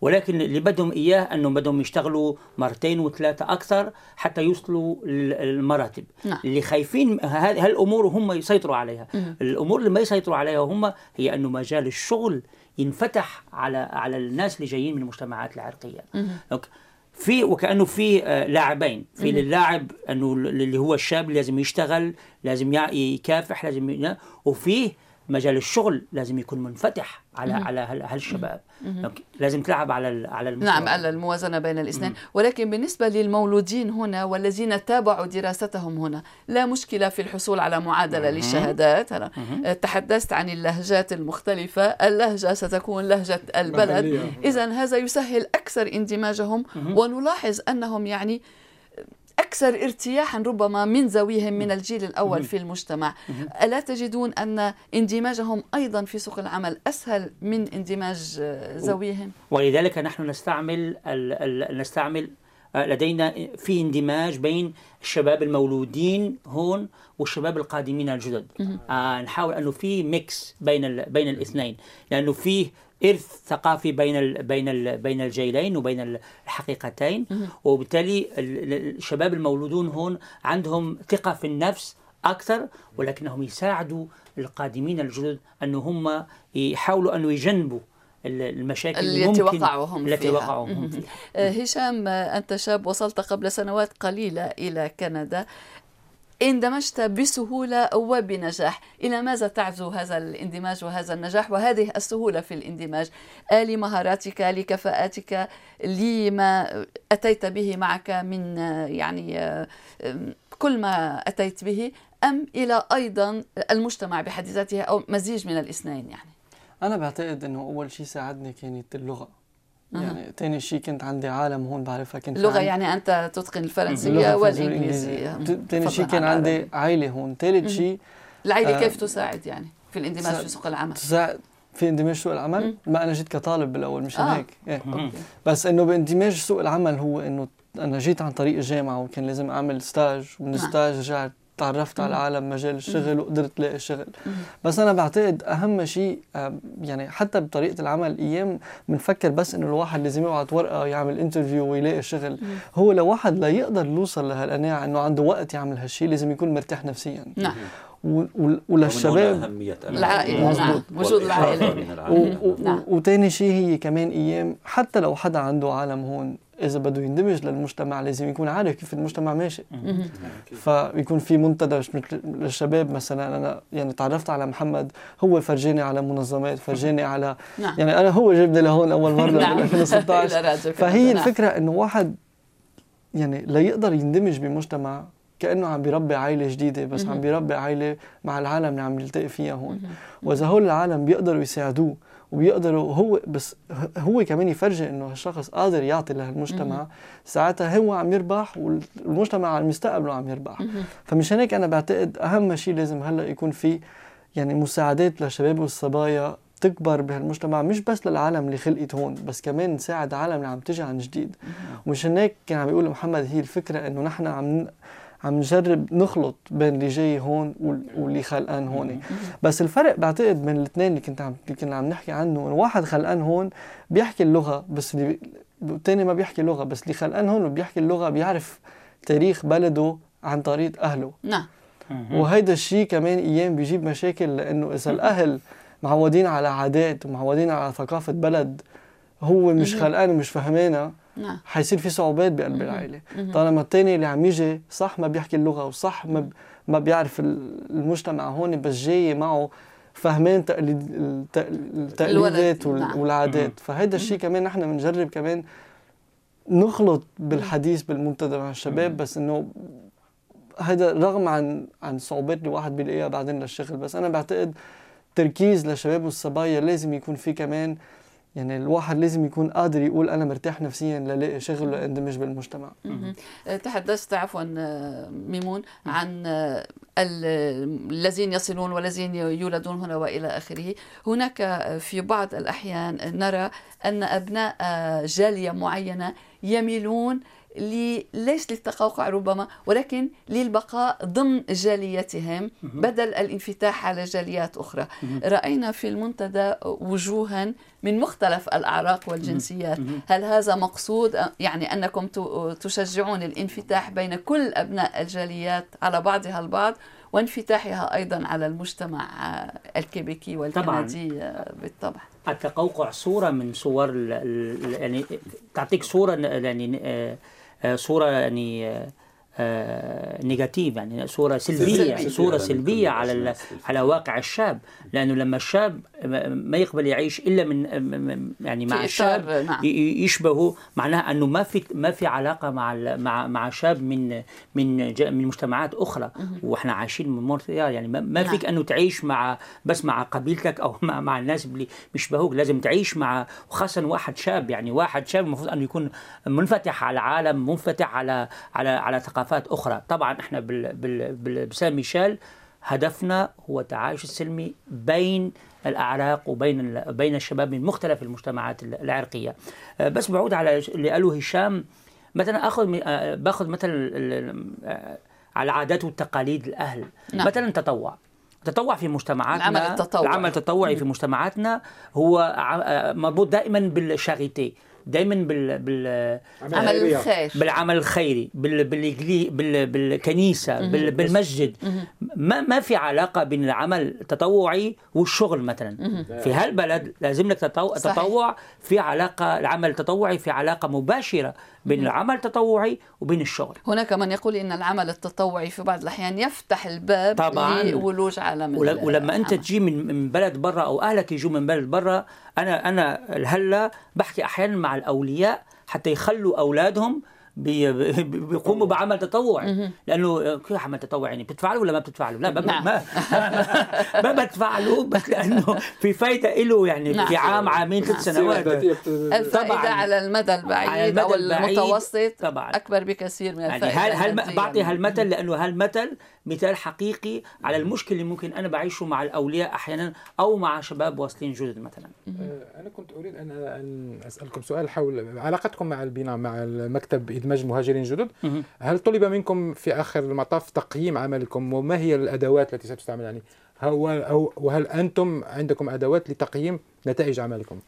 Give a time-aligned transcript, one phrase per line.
[0.00, 6.04] ولكن اللي بدهم إياه انه بدهم يشتغلوا مرتين وثلاثة أكثر حتى يوصلوا للمراتب.
[6.24, 6.38] نعم.
[6.44, 9.06] اللي خايفين هالأمور هم يسيطروا عليها.
[9.14, 12.42] الأمور اللي ما يسيطروا عليها هم هي أنه مجال الشغل
[12.78, 16.04] ينفتح على على الناس اللي جايين من المجتمعات العرقية.
[17.12, 19.04] في وكأنه في آه، لاعبين.
[19.14, 24.92] في للاعب أنه اللي هو الشاب لازم يشتغل لازم يكافح لازم وفيه
[25.30, 28.60] مجال الشغل لازم يكون منفتح على على هال- هالشباب.
[29.40, 30.74] لازم تلعب على ال- على المستوى.
[30.74, 32.14] نعم على الموازنة بين الاثنين.
[32.34, 39.12] ولكن بالنسبة للمولودين هنا والذين تابعوا دراستهم هنا لا مشكلة في الحصول على معادلة للشهادات.
[39.12, 39.30] أنا
[39.72, 41.82] تحدثت عن اللهجات المختلفة.
[41.82, 44.20] اللهجة ستكون لهجة البلد.
[44.44, 46.64] إذا هذا يسهل أكثر اندماجهم.
[46.94, 48.42] ونلاحظ أنهم يعني
[49.50, 53.14] أكثر ارتياحا ربما من ذويهم من الجيل الأول في المجتمع.
[53.62, 58.40] ألا تجدون أن اندماجهم أيضا في سوق العمل أسهل من اندماج
[58.76, 60.96] ذويهم؟ ولذلك نحن نستعمل
[61.70, 62.30] نستعمل
[62.74, 68.46] آه، لدينا في اندماج بين الشباب المولودين هون والشباب القادمين الجدد.
[68.90, 71.76] آه نحاول أنه في ميكس بين بين الاثنين.
[72.10, 72.70] لأنه فيه
[73.04, 77.26] إرث ثقافي بين ال بين ال بين الجيلين وبين الحقيقتين
[77.64, 84.06] وبالتالي ال- ال- الشباب المولودون هون عندهم ثقة في النفس أكثر ولكنهم يساعدوا
[84.38, 87.80] القادمين الجدد انه هم يحاولوا انه يجنبوا
[88.26, 90.30] ال- المشاكل التي ممكن وقعوا هم التي فيها.
[90.30, 90.90] وقعوا هم مهم.
[90.90, 91.02] فيها
[91.36, 95.46] آه، هشام آه، أنت شاب وصلت قبل سنوات قليلة إلى كندا
[96.42, 103.10] اندمجت بسهولة وبنجاح إلى ماذا تعزو هذا الاندماج وهذا النجاح؟ وهذه السهولة في الاندماج.
[103.52, 105.48] لمهاراتك لكفاءاتك
[105.84, 109.66] لما أتيت به معك من يعني
[110.58, 111.92] كل ما أتيت به
[112.24, 116.30] أم إلى أيضا المجتمع بحد ذاته أو مزيج من الاثنين يعني؟
[116.82, 119.22] أنا بعتقد إنه أول شيء ساعدني كانت اللغة.
[119.22, 119.39] أها.
[119.92, 125.38] يعني تاني شيء كنت عندي عالم هون بعرفها كنت عندي- يعني أنت تتقن الفرنسية والإنجليزية.
[125.68, 126.68] تاني شيء كان عن عندي.
[126.72, 127.36] عائلة هون.
[127.38, 127.98] ثالث شيء
[128.46, 131.40] العائلة آه، كيف تساعد يعني في الاندماج تساعد- في سوق العمل؟ تساعد
[131.74, 134.36] في اندماج سوق العمل؟ ما أنا جيت كطالب بالأول مشان آه.
[134.36, 134.82] هيك؟ إيه.
[135.46, 137.48] بس إنه باندماج سوق العمل هو إنه
[137.78, 140.60] أنا جيت عن طريق الجامعة وكان لازم أعمل stage ومن نعم.
[140.64, 144.06] ال stage رجعت تعرفت على عالم مجال الشغل وقدرت لاقي شغل
[144.64, 146.18] بس أنا بعتقد أهم شيء
[146.82, 152.02] يعني حتى بطريقة العمل أيام بنفكر بس إنه الواحد لازم يبعث ورقة يعمل انترفيو ويلاقي
[152.02, 152.38] شغل.
[152.74, 156.84] هو لو واحد لا يقدر يوصل لهالقناعة إنه عنده وقت يعمل هالشيء لازم يكون مرتاح
[156.84, 157.24] نفسيا.
[157.36, 157.54] نعم.
[158.68, 160.82] وللشباب أهمية العائلة، العلاقة نعم.
[160.96, 161.74] وجود والإحاطة العائلة.
[161.74, 162.82] من و- العائلة و- نعم.
[162.88, 168.00] وتاني شيء هي كمان أيام حتى لو حدا عنده عالم هون إذا بده يندمج للمجتمع
[168.00, 169.64] لازم يكون عارف كيف المجتمع ماشي.
[170.44, 173.36] فيكون في منتدى مثل للشباب مثلا.
[173.36, 174.92] أنا يعني تعرفت على محمد
[175.24, 177.74] هو فرجاني على منظمات فرجاني على نعم.
[177.78, 179.56] يعني أنا هو جابني لهون أول مرة نعم.
[179.56, 181.14] بال 2016 إلى راديو فهي كندا.
[181.14, 181.28] نعم.
[181.28, 182.14] الفكرة إنه واحد
[183.14, 185.04] يعني ليقدر يندمج بمجتمع
[185.38, 189.54] كأنه عم بيربي عائله جديدة بس عم بيربي عائله مع العالم اللي عم يلتقي فيها
[189.54, 189.80] هون.
[190.22, 191.96] وإذا هول العالم بيقدروا يساعدوه
[192.32, 193.56] وبيقدروا هو بس
[193.98, 196.86] هو كمان يفرجي إنه هالشخص قادر يعطي لهالمجتمع.
[197.24, 200.62] ساعتها هو عم يربح والمجتمع عم يستقبله عم يربح.
[201.04, 203.80] فمشان هيك أنا بعتقد أهم شيء لازم هلأ يكون في
[204.36, 210.14] يعني مساعدات للشباب والصبايا تكبر بهالمجتمع مش بس للعالم اللي خلقت هون بس كمان نساعد
[210.14, 211.36] العالم اللي عم تجي عن جديد.
[211.86, 214.66] ومشان هيك كان عم يقول محمد هي الفكرة إنه نحن عم
[215.24, 219.00] عم نجرب نخلط بين اللي جاي هون وال- واللي خلقان هون.
[219.42, 222.84] بس الفرق بعتقد بين الاثنين اللي كنت عم اللي كنا عم نحكي عنه إنه واحد
[222.84, 223.50] خلقان هون
[223.90, 225.18] بيحكي اللغة بس اللي
[225.62, 228.60] الثاني ما بيحكي لغه بس اللي خلقان هون وبيحكي اللغة بيعرف
[229.06, 231.12] تاريخ بلده عن طريق أهله.
[231.22, 231.44] نعم.
[232.20, 235.40] وهيدا الشيء كمان أيام بيجيب مشاكل لأنه إذا الأهل
[235.82, 238.62] معودين على عادات ومعودين على ثقافة بلد
[239.22, 241.38] هو مش خلقان ومش فهمانها نعم.
[241.44, 243.00] حيصير في صعوبات بقلب العائلة.
[243.34, 246.28] طالما الثاني اللي عم يجي صح ما بيحكي اللغة وصح ما
[246.68, 249.50] ما بيعرف ال- المجتمع هون بس جاي معه
[249.94, 252.98] فهمان تقليد الت- التقليدات نعم.
[252.98, 253.60] والعادات.
[253.60, 255.44] فهيدا الشيء كمان نحن بنجرب كمان
[256.48, 259.46] نخلط بالحديث بالمنتدى مع الشباب بس إنه
[260.60, 264.54] هذا رغم عن عن صعوبات اللي الواحد بيلاقيها بعدين للشغل بس أنا بعتقد
[265.14, 267.76] تركيز للشباب والصبايا لازم يكون في كمان
[268.36, 272.70] يعني الواحد لازم يكون قادر يقول أنا مرتاح نفسيا للاقي شغل لاندمج بالمجتمع.
[273.46, 276.66] آه، تحدثت عفوا آه، ميمون عن آه،
[276.98, 280.74] ال- الذين يصلون والذين يولدون هنا وإلى آخره.
[281.06, 281.42] هناك
[281.78, 283.50] في بعض الأحيان نرى
[283.84, 284.56] أن أبناء
[285.06, 287.20] جالية معينة يميلون
[287.56, 294.86] ل- ليس للتقوقع ربما؟ ولكن للبقاء ضمن جاليتهم بدل الانفتاح على جاليات أخرى.
[295.24, 299.78] رأينا في المنتدى وجوها من مختلف الأعراق والجنسيات.
[300.06, 306.74] هل هذا مقصود؟ يعني أنكم ت- تشجعون الانفتاح بين كل أبناء الجاليات على بعضها البعض
[307.12, 309.08] وانفتاحها أيضا على المجتمع
[309.76, 311.08] الكيبيكي والكندي
[311.62, 312.00] بالطبع.
[312.28, 313.96] التقوقع صورة من صور
[314.80, 315.04] يعني
[315.54, 317.16] تعطيك صورة ن- يعني آه،
[317.76, 318.92] صورة يعني آه، آه،
[320.24, 322.08] نيجاتيف يعني صورة سلبية سلبية.
[322.08, 323.34] صورة على سلبية على.
[323.64, 324.58] على واقع الشاب
[324.92, 325.80] لأنه لما الشاب
[326.28, 329.64] ما يقبل يعيش إلا من يعني مع الشاب نعم.
[329.64, 334.22] يشبهه معناها أنه ما في ما في علاقة مع ال- مع مع شاب من
[334.54, 336.10] من ج- من مجتمعات أخرى
[336.42, 338.30] وإحنا عايشين من مونتريال يعني ما, ما نعم.
[338.30, 342.96] فيك أنه تعيش مع بس مع قبيلتك أو مع, مع الناس اللي بيشبهوك لازم تعيش
[342.96, 345.90] مع وخاصه واحد شاب يعني واحد شاب المفروض أنه يكون
[346.26, 349.00] منفتح على العالم منفتح على على على
[349.30, 349.82] ثقافات أخرى.
[349.88, 350.40] طبعا إحنا
[351.46, 352.18] بسان ميشيل
[352.62, 355.32] هدفنا هو التعايش السلمي بين
[355.66, 359.34] الأعراق وبين بين الشباب من مختلف المجتمعات ال- العرقية.
[359.80, 361.64] آه، بس بعود على اللي قاله هشام
[362.14, 363.90] مثلا أخذ آه، باخذ مثلا
[364.64, 364.98] آه،
[365.36, 366.84] على العادات والتقاليد الأهل.
[367.14, 367.26] نعم.
[367.26, 367.98] مثلا تطوع.
[368.46, 369.48] التطوع في مجتمعاتنا.
[369.48, 370.06] العمل التطوعي.
[370.06, 371.60] العمل التطوعي في مجتمعاتنا
[371.94, 372.34] هو
[372.96, 374.54] مربوط دائما بالشاريتي
[374.90, 376.68] دائما بال, بال عمل.
[376.68, 377.32] الخير.
[377.34, 381.56] بالعمل الخيري بال بالإجلي بال بالكنيسة بال بالمسجد.
[382.16, 386.04] ما ما في علاقة بين العمل التطوعي والشغل مثلا.
[386.24, 387.74] في هالبلد لازم لك تطو...
[387.74, 387.96] صحيح.
[387.96, 394.12] تطوع في علاقة العمل التطوعي في علاقة مباشرة بين العمل التطوعي وبين الشغل هناك من
[394.12, 397.62] يقول إن العمل التطوعي في بعض الأحيان يفتح الباب طبعاً.
[397.62, 399.44] لولوج عالم ول- ال- ولما أنت العمل.
[399.44, 402.06] تجي من من بلد برا أو أهلك يجوا من بلد برا
[402.38, 407.02] أنا أنا هلأ بحكي أحيانا مع الأولياء حتى يخلوا أولادهم
[407.36, 412.10] بي- بي- بيقوموا بعمل تطوعي لأنه كيف عمل تطوعي يعني بتدفع له ولا ما بتدفع
[412.10, 412.64] له؟ لا ما نعم.
[412.64, 412.82] ما,
[414.04, 417.06] ما بدفع له بس لأنه في فايده له يعني نعم.
[417.06, 419.68] في عام عامين ثلاث سنوات الفائده طبعاً.
[419.68, 422.50] على المدى البعيد أو البعيد المتوسط طبعاً.
[422.56, 424.34] أكبر بكثير من يعني الفائدة هل هل المادية.
[424.36, 429.92] بعطي هالمثل لأنه هالمثل مثال حقيقي على المشكلة اللي ممكن أنا بعيشه مع الأولياء أحيانا
[430.20, 431.88] أو مع شباب واصلين جدد مثلا.
[432.20, 437.46] آه، أنا كنت أريد أن أن أسألكم سؤال حول علاقتكم مع البناء مع المكتب إدماج
[437.46, 438.08] مهاجرين جدد.
[438.58, 443.22] هل طلب منكم في آخر المطاف تقييم عملكم؟ وما هي الأدوات التي ستستعمل؟ يعني
[443.62, 447.60] هو أو وهل أنتم عندكم أدوات لتقييم نتائج عملكم؟